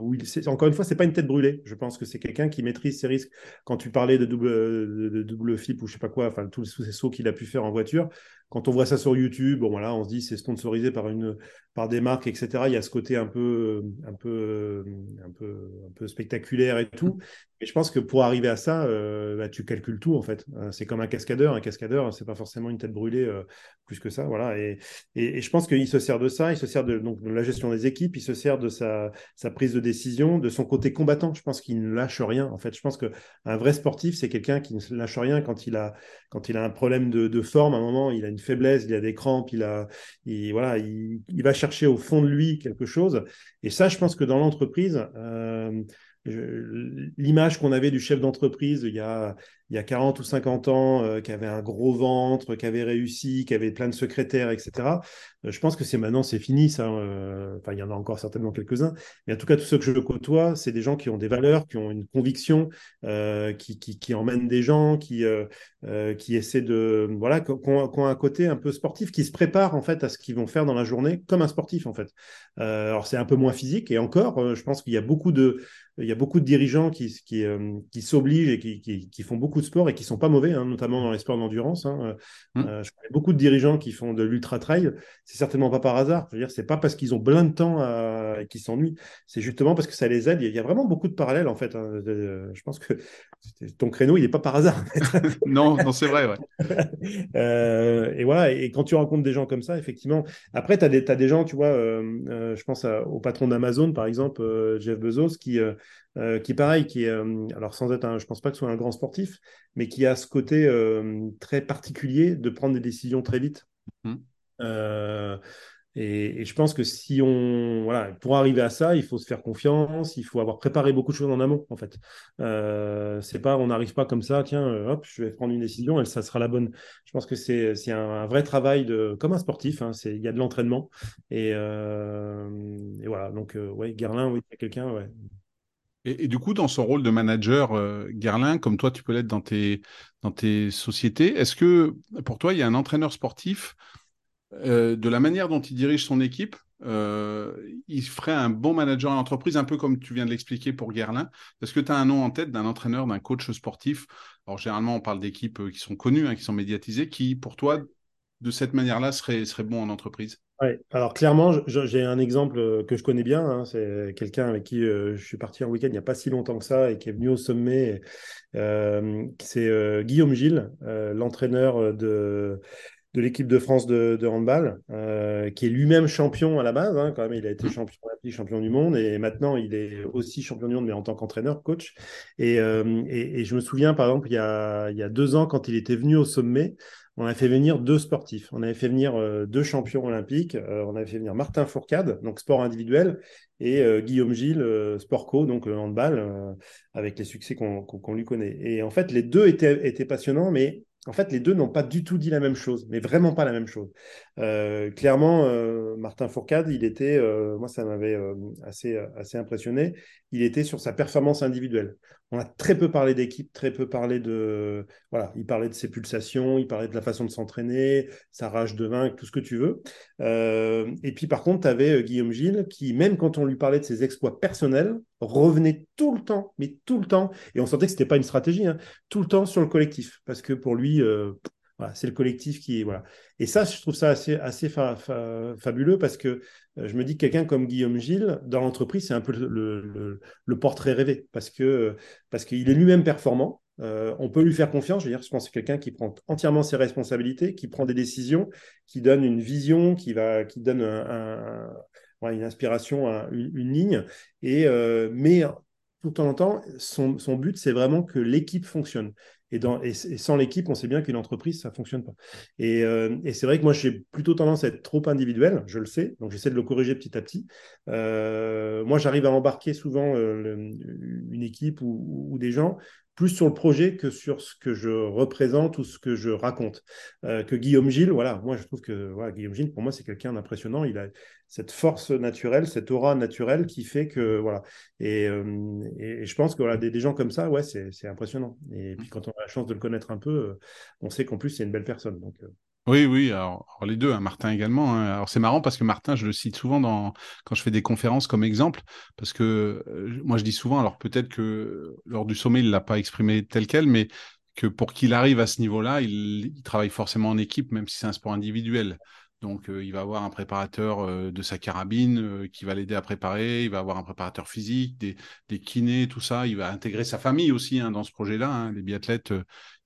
[0.47, 1.61] encore une fois, c'est pas une tête brûlée.
[1.65, 3.31] Je pense que c'est quelqu'un qui maîtrise ses risques.
[3.63, 6.65] Quand tu parlais de double, de, double flip ou je sais pas quoi, enfin, tous,
[6.65, 8.09] ces sauts qu'il a pu faire en voiture,
[8.51, 11.37] quand on voit ça sur YouTube, bon, voilà, on se dit c'est sponsorisé par, une,
[11.73, 12.49] par des marques, etc.
[12.67, 14.83] Il y a ce côté un peu, un peu,
[15.25, 17.17] un peu, un peu spectaculaire et tout.
[17.61, 20.45] Et je pense que pour arriver à ça, euh, bah, tu calcules tout en fait.
[20.57, 21.53] Euh, c'est comme un cascadeur.
[21.53, 23.43] Un cascadeur, c'est pas forcément une tête brûlée euh,
[23.85, 24.57] plus que ça, voilà.
[24.57, 24.79] Et,
[25.15, 26.51] et, je pense qu'il se sert de ça.
[26.51, 28.17] Il se sert de, donc, la gestion des équipes.
[28.17, 31.35] Il se sert de sa, sa prise de décision, de son côté combattant.
[31.35, 32.47] Je pense qu'il ne lâche rien.
[32.47, 33.11] En fait, je pense que
[33.45, 35.93] un vrai sportif, c'est quelqu'un qui ne lâche rien quand il a
[36.29, 37.75] quand il a un problème de, de, forme.
[37.75, 39.87] À un moment, il a une faiblesse, il a des crampes, il a,
[40.25, 43.23] il, voilà, il, il va chercher au fond de lui quelque chose.
[43.63, 45.07] Et ça, je pense que dans l'entreprise.
[45.15, 45.83] Euh,
[46.25, 49.35] l'image qu'on avait du chef d'entreprise il y a
[49.71, 52.83] il y a 40 ou 50 ans, euh, qui avait un gros ventre, qui avait
[52.83, 54.99] réussi, qui avait plein de secrétaires, etc.
[55.45, 56.89] Euh, je pense que c'est maintenant, c'est fini, ça.
[56.89, 58.93] Euh, enfin, il y en a encore certainement quelques-uns.
[59.25, 61.29] Mais en tout cas, tous ceux que je côtoie, c'est des gens qui ont des
[61.29, 62.67] valeurs, qui ont une conviction,
[63.57, 65.23] qui, qui, qui, emmènent des gens, qui,
[66.17, 67.07] qui essaient de.
[67.17, 70.17] Voilà, qui ont, un côté un peu sportif, qui se préparent, en fait, à ce
[70.17, 72.09] qu'ils vont faire dans la journée, comme un sportif, en fait.
[72.57, 73.89] alors, c'est un peu moins physique.
[73.89, 75.63] Et encore, je pense qu'il y a beaucoup de.
[75.97, 77.43] Il y a beaucoup de dirigeants qui, qui,
[77.91, 80.53] qui s'obligent et qui, qui, qui font beaucoup de sport et qui sont pas mauvais,
[80.53, 81.85] hein, notamment dans les sports d'endurance.
[81.85, 82.15] Hein.
[82.55, 82.61] Mmh.
[82.61, 84.91] Euh, je connais beaucoup de dirigeants qui font de l'ultra trail.
[85.25, 86.27] C'est certainement pas par hasard.
[86.31, 87.79] Je veux dire, c'est pas parce qu'ils ont plein de temps
[88.37, 88.95] et qu'ils s'ennuient.
[89.27, 90.41] C'est justement parce que ça les aide.
[90.41, 91.75] Il y a vraiment beaucoup de parallèles en fait.
[91.75, 92.01] Hein.
[92.05, 92.93] Je pense que
[93.77, 94.83] ton créneau, il n'est pas par hasard.
[95.45, 96.27] non, non c'est vrai.
[96.27, 96.37] Ouais.
[97.35, 98.51] Euh, et voilà.
[98.51, 100.23] Et quand tu rencontres des gens comme ça, effectivement.
[100.53, 101.67] Après, tu as, as, des gens, tu vois.
[101.67, 105.59] Euh, je pense au patron d'Amazon, par exemple, Jeff Bezos, qui
[106.17, 108.57] euh, qui est pareil, qui est, euh, alors sans être un, je pense pas que
[108.57, 109.39] ce soit un grand sportif,
[109.75, 113.65] mais qui a ce côté euh, très particulier de prendre des décisions très vite.
[114.03, 114.15] Mmh.
[115.95, 119.41] Et, je pense que si on, voilà, pour arriver à ça, il faut se faire
[119.41, 121.97] confiance, il faut avoir préparé beaucoup de choses en amont, en fait.
[123.21, 126.05] c'est pas, on n'arrive pas comme ça, tiens, hop, je vais prendre une décision et
[126.05, 126.71] ça sera la bonne.
[127.05, 130.21] Je pense que c'est, c'est un, vrai travail de, comme un sportif, hein, c'est, il
[130.21, 130.89] y a de l'entraînement
[131.29, 133.31] et, et voilà.
[133.31, 135.09] Donc, ouais, Gerlin, oui, quelqu'un, ouais,
[136.03, 139.27] et, du coup, dans son rôle de manager, euh, Gerlin, comme toi, tu peux l'être
[139.27, 139.81] dans tes,
[140.71, 143.75] sociétés, est-ce que pour toi, il y a un entraîneur sportif,
[144.53, 147.53] euh, de la manière dont il dirige son équipe, euh,
[147.87, 150.91] il ferait un bon manager en entreprise, un peu comme tu viens de l'expliquer pour
[150.91, 151.29] Gerlin?
[151.61, 154.07] Est-ce que tu as un nom en tête d'un entraîneur, d'un coach sportif?
[154.47, 157.79] Alors, généralement, on parle d'équipes qui sont connues, hein, qui sont médiatisées, qui, pour toi,
[158.41, 160.41] de cette manière-là, serait, serait bon en entreprise
[160.91, 163.43] alors clairement, j'ai un exemple euh, que je connais bien.
[163.43, 166.13] Hein, c'est quelqu'un avec qui euh, je suis parti en week-end il n'y a pas
[166.13, 168.01] si longtemps que ça et qui est venu au sommet.
[168.55, 172.59] Euh, c'est Guillaume Gilles, l'entraîneur de,
[173.13, 174.81] de l'équipe de France de, handball,
[175.55, 176.95] qui est lui-même champion à la base.
[176.95, 177.97] Hein, quand même, il a été champion
[178.29, 181.63] champion du monde, et maintenant il est aussi champion du monde, mais en tant qu'entraîneur,
[181.63, 181.95] coach.
[182.37, 185.47] Et, et, je me souviens, par exemple, il y, a, il y a deux ans,
[185.47, 186.75] quand il était venu au sommet,
[187.17, 188.49] on avait fait venir deux sportifs.
[188.51, 189.13] On avait fait venir
[189.47, 190.57] deux champions olympiques.
[190.57, 193.19] on avait fait venir Martin Fourcade, donc sport individuel,
[193.59, 196.55] et Guillaume Gilles, sport co, donc handball,
[196.93, 198.57] avec les succès qu'on lui connaît.
[198.61, 202.03] Et en fait, les deux étaient, passionnants, mais en fait, les deux n'ont pas du
[202.03, 203.91] tout dit la même chose, mais vraiment pas la même chose.
[204.37, 208.17] Euh, clairement, euh, Martin Fourcade, il était, euh, moi ça m'avait
[208.63, 209.93] assez impressionné,
[210.31, 211.95] il était sur sa performance individuelle.
[212.31, 214.85] On a très peu parlé d'équipe, très peu parlé de...
[215.11, 218.75] Voilà, il parlait de ses pulsations, il parlait de la façon de s'entraîner, sa rage
[218.75, 219.81] de vaincre, tout ce que tu veux.
[220.19, 223.85] et puis par contre, tu avais Guillaume Gilles qui, même quand on lui parlait de
[223.85, 227.91] ses exploits personnels, revenait tout le temps, mais tout le temps, et on sentait que
[227.91, 228.77] ce n'était pas une stratégie, hein,
[229.09, 231.01] tout le temps sur le collectif, parce que pour lui
[231.93, 232.83] c'est le collectif qui.
[232.83, 233.03] Voilà.
[233.39, 236.41] Et ça, je trouve ça assez, fabuleux parce que euh,
[236.77, 240.93] je me dis que quelqu'un comme Guillaume Gilles, dans l'entreprise, c'est un peu le, portrait
[240.93, 241.51] rêvé parce
[242.29, 243.61] parce qu'il est lui-même performant.
[243.79, 245.03] Euh, on peut lui faire confiance.
[245.03, 247.85] Je veux dire, je pense que c'est quelqu'un qui prend entièrement ses responsabilités, qui prend
[247.85, 248.49] des décisions,
[248.87, 251.69] qui donne une vision, qui, va, qui donne un,
[252.21, 254.05] une inspiration, une, ligne.
[254.43, 255.43] Et, euh, mais
[256.03, 259.13] tout en temps, son, son but, c'est vraiment que l'équipe fonctionne.
[259.51, 262.13] Et, sans l'équipe, on sait bien qu'une entreprise, ça ne fonctionne pas.
[262.57, 265.79] Et, euh, et c'est vrai que moi, j'ai plutôt tendance à être trop individuel, je
[265.79, 267.47] le sais, donc j'essaie de le corriger petit à petit.
[267.89, 270.71] Euh, moi, j'arrive à embarquer souvent euh,
[271.31, 272.77] une équipe ou, des gens
[273.21, 276.83] plus sur le projet que sur ce que je représente ou ce que je raconte.
[277.23, 280.03] Euh, que Guillaume Gilles, voilà, moi je trouve que voilà, Guillaume Gilles, pour moi, c'est
[280.03, 280.85] quelqu'un d'impressionnant.
[280.85, 281.05] Il a
[281.47, 284.63] cette force naturelle, cette aura naturelle qui fait que, voilà.
[284.99, 288.57] Et, euh, et, je pense que voilà, des, gens comme ça, ouais, c'est impressionnant.
[288.73, 290.59] Et puis quand on a la chance de le connaître un peu, euh,
[291.01, 292.19] on sait qu'en plus, c'est une belle personne.
[292.19, 292.37] Donc,
[292.87, 294.95] oui, oui, alors, les deux, hein, Martin également.
[294.95, 295.13] Hein.
[295.13, 297.13] Alors c'est marrant parce que Martin, je le cite souvent dans,
[297.45, 298.81] quand je fais des conférences comme exemple,
[299.17, 302.71] parce que euh, moi je dis souvent, alors peut-être que lors du sommet, il ne
[302.71, 304.07] l'a pas exprimé tel quel, mais
[304.55, 308.07] que pour qu'il arrive à ce niveau-là, il, travaille forcément en équipe, même si c'est
[308.07, 308.97] un sport individuel.
[309.41, 313.01] Donc, euh, il va avoir un préparateur euh, de sa carabine qui va l'aider à
[313.01, 313.63] préparer.
[313.65, 316.45] Il va avoir un préparateur physique, des, kinés, tout ça.
[316.45, 318.71] Il va intégrer sa famille aussi hein, dans ce projet-là.
[318.71, 319.33] Les biathlètes,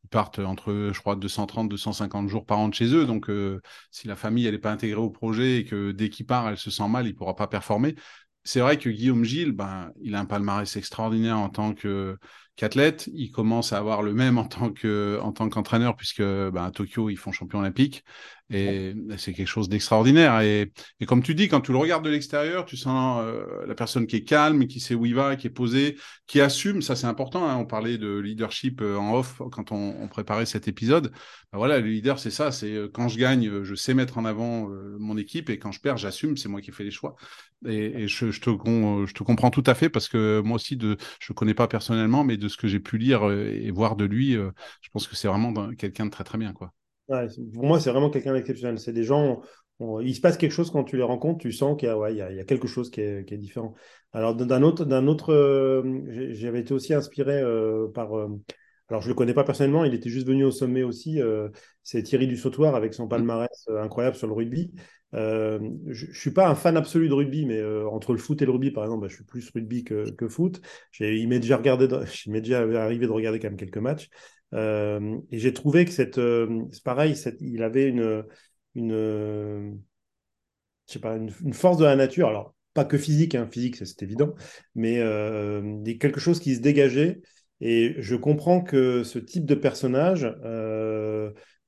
[0.06, 3.06] ils partent entre, je crois, 230, 250 jours par an de chez eux.
[3.06, 3.60] Donc, euh,
[3.92, 6.70] si la famille, n'est pas intégrée au projet et que dès qu'il part, elle se
[6.70, 7.96] sent mal, il ne pourra pas performer.
[8.44, 12.18] C'est vrai que Guillaume Gilles, ben, il a un palmarès extraordinaire en tant que
[12.56, 13.10] qu'athlète.
[13.14, 16.72] Il commence à avoir le même en tant que en tant qu'entraîneur puisque ben, à
[16.72, 18.04] Tokyo ils font champion olympique
[18.52, 20.40] et c'est quelque chose d'extraordinaire.
[20.42, 23.74] Et, et, comme tu dis, quand tu le regardes de l'extérieur, tu sens euh, la
[23.74, 26.82] personne qui est calme, qui sait où il va, qui est posée, qui assume.
[26.82, 27.48] Ça c'est important.
[27.50, 27.58] Hein.
[27.58, 31.12] On parlait de leadership euh, en off quand on, on préparait cet épisode.
[31.52, 32.52] Ben voilà, le leader c'est ça.
[32.52, 35.80] C'est euh, quand je gagne, je sais mettre en avant mon équipe et quand je
[35.80, 36.38] perds, j'assume.
[36.38, 37.16] C'est moi qui fais les choix.
[37.68, 40.78] Et, et je, je, te, je te comprends tout à fait parce que moi aussi,
[40.78, 43.96] de, je connais pas personnellement, mais de ce que j'ai pu lire euh, et voir
[43.96, 46.54] de lui, euh, je pense que c'est vraiment quelqu'un de très très bien.
[46.54, 46.74] Quoi.
[47.08, 48.80] pour moi, c'est vraiment quelqu'un d'exceptionnel.
[48.80, 49.42] C'est des gens,
[49.80, 52.18] il se passe quelque chose quand tu les rencontres, tu sens qu'il y, ouais, il
[52.18, 53.74] y, a, quelque chose qui est, différent.
[54.14, 57.42] Alors, d'un autre, autre euh, j'avais été aussi inspiré
[57.94, 58.14] par.
[58.90, 61.20] alors, je ne le connais pas personnellement, il était juste venu au sommet aussi.
[61.84, 64.72] c'est Thierry Dussautoir avec son palmarès incroyable sur le rugby.
[65.16, 68.42] Euh, je ne suis pas un fan absolu de rugby, mais euh, entre le foot
[68.42, 70.62] et le rugby, par exemple, bah, je suis plus rugby que, foot.
[71.00, 74.10] Il m'est déjà, arrivé de regarder quand même quelques matchs.
[74.54, 76.20] Euh, et j'ai trouvé que c'est
[76.84, 78.24] pareil, il avait une,
[78.76, 79.80] une,
[81.02, 82.28] pas, une, force de la nature.
[82.28, 84.36] Alors, pas que physique, hein, physique, c'est évident,
[84.76, 84.98] mais
[86.00, 87.22] quelque chose qui se dégageait.
[87.62, 90.28] Et je comprends que ce type de personnage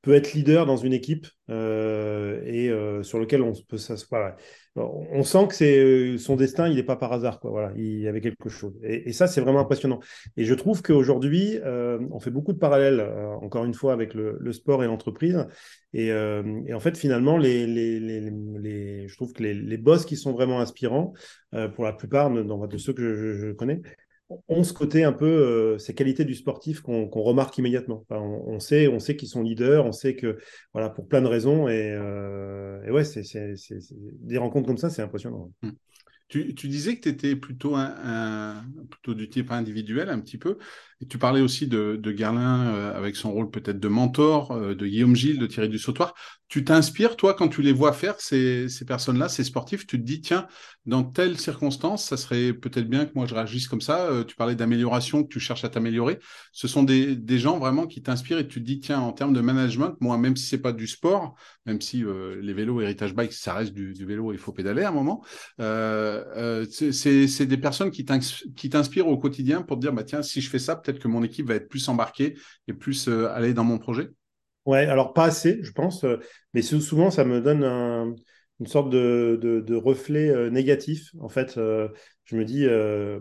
[0.07, 4.37] peut être leader dans une équipe euh, et euh, sur lequel on peut s'asseoir.
[4.77, 7.41] On sent que c'est euh, son destin, il n'est pas par hasard.
[7.41, 7.51] Quoi.
[7.51, 8.73] Voilà, il y avait quelque chose.
[8.83, 9.99] Et, ça, c'est vraiment impressionnant.
[10.37, 13.01] Et je trouve qu'aujourd'hui, on fait beaucoup de parallèles,
[13.41, 15.45] encore une fois, avec le, sport et l'entreprise.
[15.93, 21.11] Et, en fait, finalement, les, je trouve que les, boss qui sont vraiment inspirants,
[21.75, 23.81] pour la plupart de, de ceux que je connais,
[24.29, 28.05] ont ce côté un peu, euh, ces qualités du sportif qu'on remarque immédiatement.
[28.09, 30.37] on, sait, on sait qu'ils sont leaders, on sait que,
[30.73, 31.67] voilà, pour plein de raisons.
[31.67, 33.23] Et, euh, ouais, c'est
[34.21, 35.51] des rencontres comme ça, c'est impressionnant.
[35.61, 35.69] Mmh.
[36.29, 40.57] Tu, disais que tu étais plutôt, un, plutôt du type individuel, un petit peu.
[41.01, 44.87] Et tu parlais aussi de, de Gerlin euh, avec son rôle peut-être de mentor, de
[44.87, 46.13] Guillaume Gilles, de Thierry du Sautoir.
[46.47, 50.05] tu t'inspires, toi, quand tu les vois faire, ces, ces personnes-là, ces sportifs, tu te
[50.05, 50.47] dis, tiens,
[50.87, 54.05] dans telle circonstance, ça serait peut-être bien que moi je réagisse comme ça.
[54.05, 56.17] Euh, tu parlais d'amélioration, que tu cherches à t'améliorer.
[56.53, 59.33] Ce sont des, des, gens vraiment qui t'inspirent et tu te dis, tiens, en termes
[59.33, 63.13] de management, moi, même si c'est pas du sport, même si euh, les vélos, héritage
[63.13, 65.23] bike, ça reste du, du, vélo, il faut pédaler à un moment,
[65.59, 68.05] euh, c'est des personnes qui
[68.69, 71.23] t'inspirent au quotidien pour te dire, bah, tiens, si je fais ça, peut-être que mon
[71.23, 72.37] équipe va être plus embarquée
[72.67, 74.09] et plus aller dans mon projet.
[74.67, 76.17] Ouais, alors pas assez, je pense, euh,
[76.53, 77.63] mais souvent ça me donne
[78.59, 81.11] une sorte de, de, reflet euh, négatif.
[81.21, 81.87] En fait, euh,
[82.25, 82.65] je me dis,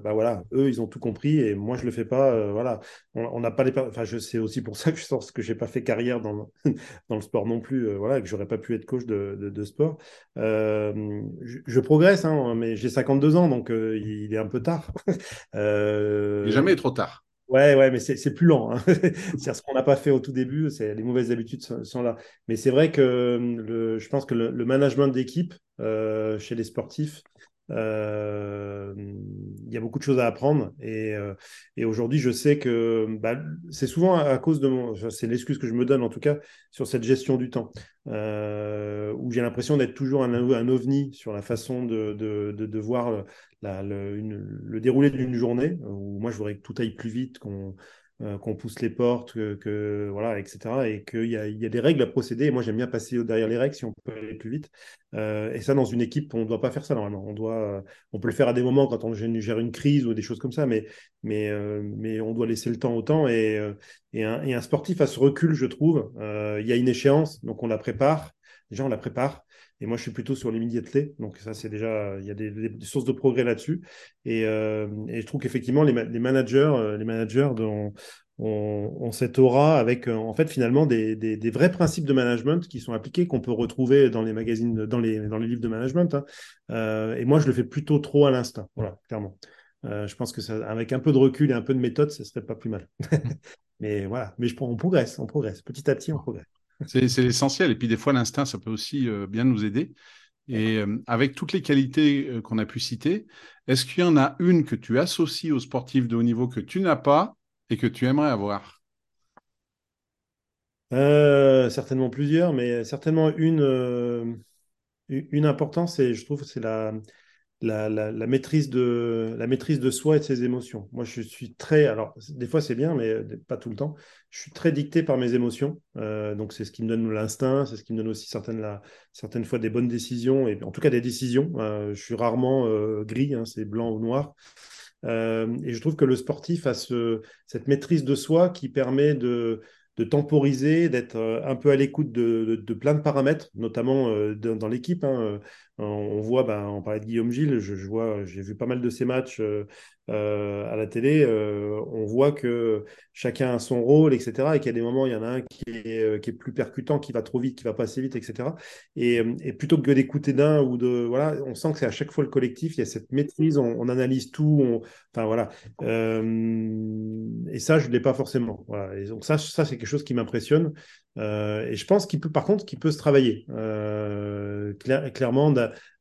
[0.02, 2.50] bah voilà, eux ils ont tout compris et moi je le fais pas.
[2.50, 2.80] voilà,
[3.14, 5.54] on n'a pas les, enfin je sais aussi pour ça que je pense que j'ai
[5.54, 6.72] pas fait carrière dans le,
[7.08, 7.94] dans le sport non plus.
[7.94, 9.98] voilà, que j'aurais pas pu être coach de, de, sport.
[10.34, 14.90] Je, progresse, hein, mais j'ai 52 ans donc il, est un peu tard.
[15.54, 17.25] il jamais trop tard.
[17.48, 18.72] Ouais, ouais, mais c'est plus lent.
[18.72, 18.82] Hein.
[19.38, 20.68] c'est ce qu'on n'a pas fait au tout début.
[20.80, 22.16] Les mauvaises habitudes sont, là.
[22.48, 27.22] Mais c'est vrai que le, je pense que le, management d'équipe euh, chez les sportifs,
[27.68, 31.34] il y a beaucoup de choses à apprendre et, euh,
[31.76, 33.36] et aujourd'hui je sais que bah,
[33.70, 36.36] c'est souvent à cause de mon c'est l'excuse que je me donne en tout cas
[36.70, 37.72] sur cette gestion du temps
[38.06, 43.24] euh, où j'ai l'impression d'être toujours un, ovni sur la façon de, de, de, voir
[43.62, 47.38] la, le, le, déroulé d'une journée où moi je voudrais que tout aille plus vite
[47.38, 47.74] qu'on
[48.22, 50.88] euh, qu'on pousse les portes, que, voilà, etc.
[50.88, 52.50] Et qu'il y a, y a des règles à procéder.
[52.50, 54.70] Moi, j'aime bien passer derrière les règles si on peut aller plus vite.
[55.14, 57.24] Euh, et ça, dans une équipe, on ne doit pas faire ça normalement.
[57.26, 60.14] On, doit, on peut le faire à des moments quand on gère une crise ou
[60.14, 60.86] des choses comme ça, mais,
[61.22, 63.28] mais, euh, mais on doit laisser le temps au temps.
[63.28, 63.58] Et,
[64.14, 66.10] un, et un sportif a ce recul, je trouve.
[66.18, 68.32] il y a une échéance, donc on la prépare.
[68.70, 69.45] Déjà, on la prépare.
[69.80, 71.14] Et moi, je suis plutôt sur l'immédiateté.
[71.18, 73.82] Donc, ça, c'est déjà, il y a des, sources de progrès là-dessus.
[74.24, 77.92] Et, euh, je trouve qu'effectivement, les, les, managers, euh, managers ont,
[78.38, 82.94] ont, cette aura avec, euh, en fait, finalement, des, vrais principes de management qui sont
[82.94, 86.14] appliqués, qu'on peut retrouver dans les magazines, dans les, dans les livres de management.
[86.14, 87.14] Hein.
[87.16, 88.68] et moi, je le fais plutôt trop à l'instinct.
[88.76, 89.36] Voilà, clairement.
[89.84, 92.24] je pense que ça, avec un peu de recul et un peu de méthode, ce
[92.24, 92.88] serait pas plus mal.
[93.80, 95.60] mais voilà, mais je, on progresse, on progresse.
[95.60, 96.46] Petit à petit, on progresse.
[96.86, 97.70] C'est l'essentiel.
[97.70, 99.94] Et puis des fois, l'instinct, ça peut aussi euh, bien nous aider.
[100.48, 103.26] Et euh, avec toutes les qualités euh, qu'on a pu citer,
[103.66, 106.60] est-ce qu'il y en a une que tu associes aux sportifs de haut niveau que
[106.60, 107.36] tu n'as pas
[107.70, 108.82] et que tu aimerais avoir?
[111.70, 114.42] Certainement plusieurs, mais certainement une,
[115.08, 116.92] une importance, et je trouve, c'est la,
[117.62, 120.88] la, maîtrise de, la maîtrise de soi et de ses émotions.
[120.92, 123.14] Moi, je suis très, alors des fois c'est bien, mais
[123.48, 123.94] pas tout le temps.
[124.30, 125.80] Je suis très dicté par mes émotions.
[125.96, 128.60] Euh, donc c'est ce qui me donne l'instinct, c'est ce qui me donne aussi certaines,
[128.60, 128.82] la,
[129.12, 131.52] certaines fois des bonnes décisions, et en tout cas des décisions.
[131.56, 134.34] Euh, je suis rarement euh, gris, hein, c'est blanc ou noir.
[135.04, 139.62] et je trouve que le sportif a ce, cette maîtrise de soi qui permet de,
[139.96, 145.04] de temporiser, d'être un peu à l'écoute de, de, plein de paramètres, notamment dans, l'équipe.
[145.04, 145.40] Hein.
[145.78, 148.88] On voit, ben, on parlait de Guillaume Gilles, je, vois, j'ai vu pas mal de
[148.88, 149.66] ses matchs euh,
[150.08, 151.22] euh, à la télé.
[151.22, 154.54] Euh, on voit que chacun a son rôle, etc.
[154.54, 156.98] Et qu'il y a des moments, il y en a un qui est, plus percutant,
[156.98, 158.48] qui va trop vite, qui va pas assez vite, etc.
[158.96, 162.10] Et, et plutôt que d'écouter d'un ou de, voilà, on sent que c'est à chaque
[162.10, 162.76] fois le collectif.
[162.76, 164.58] Il y a cette maîtrise, on, analyse tout.
[164.62, 164.80] On,
[165.14, 165.50] enfin voilà.
[165.82, 168.64] et ça, je l'ai pas forcément.
[168.66, 168.98] Voilà.
[168.98, 170.72] Et donc ça, ça c'est quelque chose qui m'impressionne.
[171.16, 173.46] Et je pense qu'il peut, par contre, qu'il peut se travailler.
[174.78, 175.50] clairement,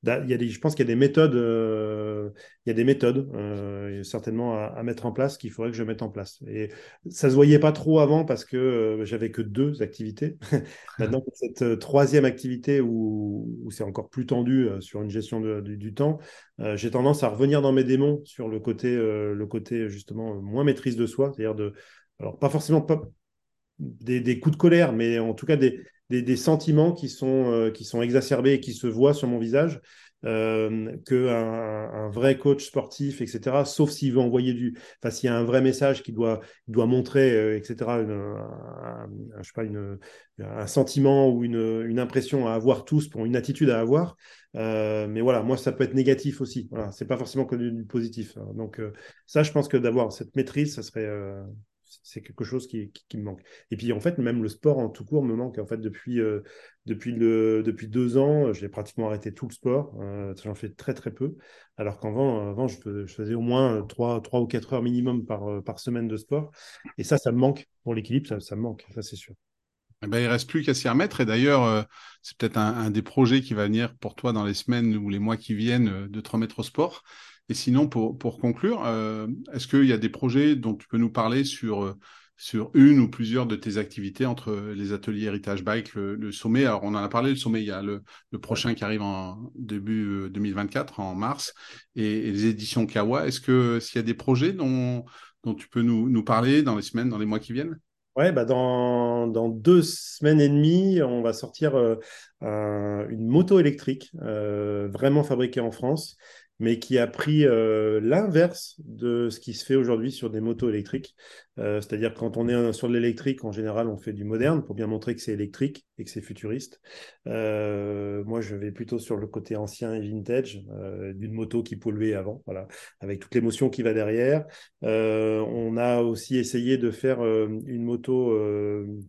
[0.05, 2.29] il y a des, je pense qu'il y a des méthodes, euh,
[2.65, 5.83] il y a des méthodes euh, certainement à, mettre en place qu'il faudrait que je
[5.83, 6.41] mette en place.
[6.47, 6.69] Et
[7.09, 10.37] ça se voyait pas trop avant parce que euh, j'avais que deux activités.
[10.99, 16.19] Maintenant, cette troisième activité où, où c'est encore plus tendu sur une gestion du, temps,
[16.75, 20.95] j'ai tendance à revenir dans mes démons sur le côté, le côté justement moins maîtrise
[20.95, 21.73] de soi, c'est-à-dire de,
[22.19, 23.01] alors pas forcément pas
[23.79, 28.01] des, coups de colère, mais en tout cas des, sentiments qui sont, euh, qui sont
[28.01, 29.81] exacerbés et qui se voient sur mon visage.
[30.25, 34.75] Euh, qu'un un vrai coach sportif, etc., sauf s'il veut envoyer du.
[34.99, 39.07] Enfin, s'il y a un vrai message qu'il doit, doit montrer, euh, etc., un,
[39.39, 39.99] je sais pas, une,
[40.39, 44.15] un sentiment ou une, une, impression à avoir tous pour une attitude à avoir.
[44.55, 46.69] Euh, mais voilà, moi, ça peut être négatif aussi.
[46.71, 48.35] Voilà, c'est pas forcément que du, positif.
[48.37, 48.47] Hein.
[48.55, 48.81] Donc,
[49.27, 51.07] ça, je pense que d'avoir cette maîtrise, ça serait,
[52.05, 53.41] c'est quelque chose qui, me manque.
[53.71, 55.57] Et puis en fait, même le sport en tout court me manque.
[55.57, 56.41] En fait, depuis, euh,
[56.85, 59.99] depuis, depuis deux ans, j'ai pratiquement arrêté tout le sport.
[59.99, 61.35] Euh, j'en fais très très peu.
[61.77, 65.61] Alors qu'avant, avant, je, faisais au moins trois, trois ou quatre heures minimum par, euh,
[65.61, 66.51] par semaine de sport.
[66.99, 69.33] Et ça, ça me manque pour l'équilibre, ça, me manque, ça c'est sûr.
[70.03, 71.21] Eh ben, il ne reste plus qu'à s'y remettre.
[71.21, 71.87] Et d'ailleurs,
[72.21, 75.17] c'est peut-être un, des projets qui va venir pour toi dans les semaines ou les
[75.19, 77.01] mois qui viennent de te remettre au sport.
[77.49, 80.97] Et sinon, pour, pour conclure, euh, est-ce qu'il y a des projets dont tu peux
[80.97, 81.93] nous parler sur, euh,
[82.37, 86.65] sur une ou plusieurs de tes activités entre les ateliers Héritage Bike, le, sommet?
[86.65, 88.01] Alors, on en a parlé, le sommet, il y a le,
[88.41, 91.53] prochain qui arrive en début 2024, en mars,
[91.95, 93.27] et, les éditions Kawa.
[93.27, 95.05] Est-ce que s'il y a des projets dont,
[95.43, 97.79] dont tu peux nous, nous parler dans les semaines, dans les mois qui viennent?
[98.15, 104.09] Ouais, bah dans, dans, deux semaines et demie, on va sortir euh, une moto électrique
[104.21, 106.15] euh, vraiment fabriquée en France
[106.59, 110.69] mais qui a pris euh, l'inverse de ce qui se fait aujourd'hui sur des motos
[110.69, 111.15] électriques.
[111.57, 114.87] Euh, c'est-à-dire quand on est sur l'électrique, en général, on fait du moderne pour bien
[114.87, 116.81] montrer que c'est électrique et que c'est futuriste.
[117.27, 120.63] Euh, moi, je vais plutôt sur le côté ancien et vintage
[121.15, 122.67] d'une moto qui polluait avant, voilà,
[122.99, 124.45] avec toute l'émotion qui va derrière.
[124.81, 128.37] on a aussi essayé de faire une moto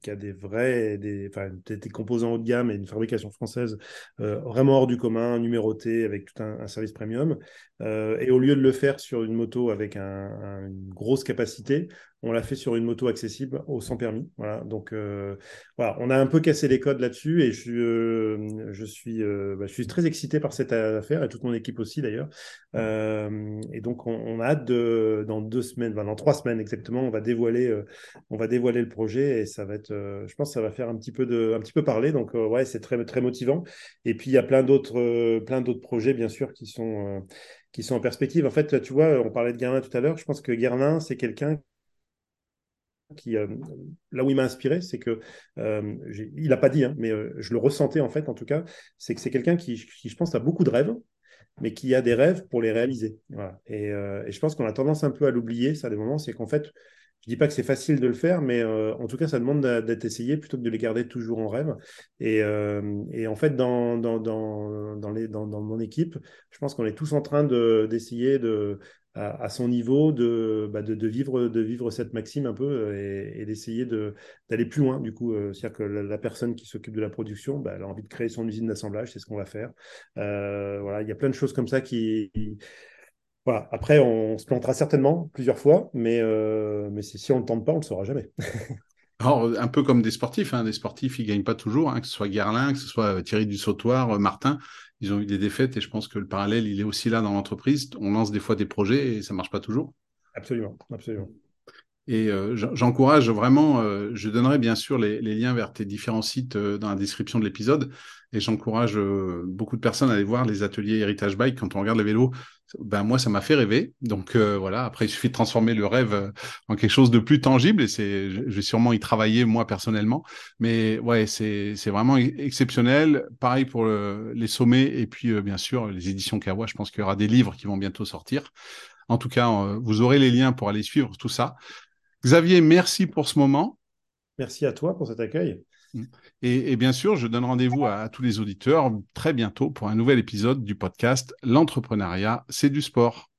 [0.03, 3.77] qui a des vrais, des, enfin, des, composants haut de gamme et une fabrication française
[4.19, 7.37] vraiment hors du commun, numérotée, avec tout un service premium.
[7.83, 11.89] Euh, et au lieu de le faire sur une moto avec une grosse capacité,
[12.23, 14.29] on l'a fait sur une moto accessible au sans permis.
[14.37, 14.63] Voilà.
[14.65, 15.37] Donc euh,
[15.77, 19.67] voilà, on a un peu cassé les codes là-dessus et je, euh, je suis, bah,
[19.67, 22.29] je suis très excité par cette affaire et toute mon équipe aussi d'ailleurs.
[22.75, 27.21] et donc on, a hâte de, dans deux semaines, dans trois semaines exactement, on va
[27.21, 27.75] dévoiler,
[28.31, 30.89] on va dévoiler le projet et ça va être, je pense, que ça va faire
[30.89, 32.13] un petit peu de, un petit peu parler.
[32.13, 33.65] Donc ouais, c'est très très motivant.
[34.05, 37.27] Et puis il y a plein d'autres, plein d'autres projets bien sûr qui sont
[37.73, 38.47] qui sont en perspective.
[38.47, 40.17] En fait, tu vois, on parlait de Guerlain tout à l'heure.
[40.17, 41.61] Je pense que Guerlain, c'est quelqu'un
[43.29, 43.47] euh,
[44.13, 45.21] là où il m'a inspiré, c'est que,
[45.59, 45.95] euh,
[46.37, 48.65] il n'a pas dit, hein, mais euh, je le ressentais en fait, en tout cas,
[48.99, 50.95] c'est que c'est quelqu'un qui, je pense, a beaucoup de rêves,
[51.61, 53.19] mais qui a des rêves pour les réaliser.
[53.67, 56.33] Et, et, je pense qu'on a tendance un peu à l'oublier, ça, des moments, c'est
[56.33, 56.71] qu'en fait,
[57.27, 59.41] je dis pas que c'est facile de le faire, mais euh, en tout cas, ça
[59.41, 61.75] demande d'être essayé plutôt que de les garder toujours en rêve.
[62.21, 62.81] Et, euh,
[63.29, 66.17] en fait, dans, mon équipe,
[66.51, 68.79] je pense qu'on est tous en train d'essayer de,
[69.15, 74.83] à, son niveau de, bah de, vivre, cette maxime un peu et, d'essayer d'aller plus
[74.83, 75.01] loin.
[75.01, 77.89] Du coup, euh, c'est-à-dire que la, personne qui s'occupe de la production, bah, elle a
[77.89, 79.73] envie de créer son usine d'assemblage, c'est ce qu'on va faire.
[80.15, 82.31] voilà, il y a plein de choses comme ça qui
[83.47, 83.69] voilà.
[83.71, 87.65] Après, on se plantera certainement plusieurs fois, mais, euh, mais si on ne le tente
[87.65, 88.31] pas, on ne le saura jamais.
[89.21, 90.65] Alors, un peu comme des sportifs, hein.
[90.65, 93.23] des sportifs, ils ne gagnent pas toujours, hein, que ce soit Guerlain, que ce soit
[93.23, 94.59] Thierry Dussautoir, euh, Martin,
[95.01, 97.23] ils ont eu des défaites et je pense que le parallèle, il est aussi là
[97.23, 97.89] dans l'entreprise.
[98.01, 99.95] On lance des fois des projets et ça ne marche pas toujours.
[100.35, 101.29] Absolument, absolument.
[102.09, 106.55] Et euh, j'encourage vraiment, euh, je donnerai bien sûr les, liens vers tes différents sites
[106.55, 107.91] euh, dans la description de l'épisode.
[108.33, 108.99] Et j'encourage
[109.45, 111.59] beaucoup de personnes à aller voir les ateliers Héritage Bike.
[111.59, 112.33] Quand on regarde les vélos,
[112.79, 113.93] ben moi, ça m'a fait rêver.
[114.03, 116.33] Donc voilà, après, il suffit de transformer le rêve
[116.69, 117.83] en quelque chose de plus tangible.
[117.83, 120.25] Et c'est, je vais sûrement y travailler moi personnellement.
[120.59, 123.27] Mais ouais, c'est vraiment exceptionnel.
[123.41, 126.67] Pareil pour les sommets et puis bien sûr les éditions Kawa.
[126.67, 128.53] Je pense qu'il y aura des livres qui vont bientôt sortir.
[129.09, 129.49] En tout cas,
[129.83, 131.57] vous aurez les liens pour aller suivre tout ça.
[132.25, 133.79] Xavier, merci pour ce moment.
[134.39, 135.63] Merci à toi pour cet accueil.
[136.43, 140.19] Et, bien sûr, je donne rendez-vous à, tous les auditeurs très bientôt pour un nouvel
[140.19, 143.31] épisode du podcast L'entrepreneuriat, c'est du sport.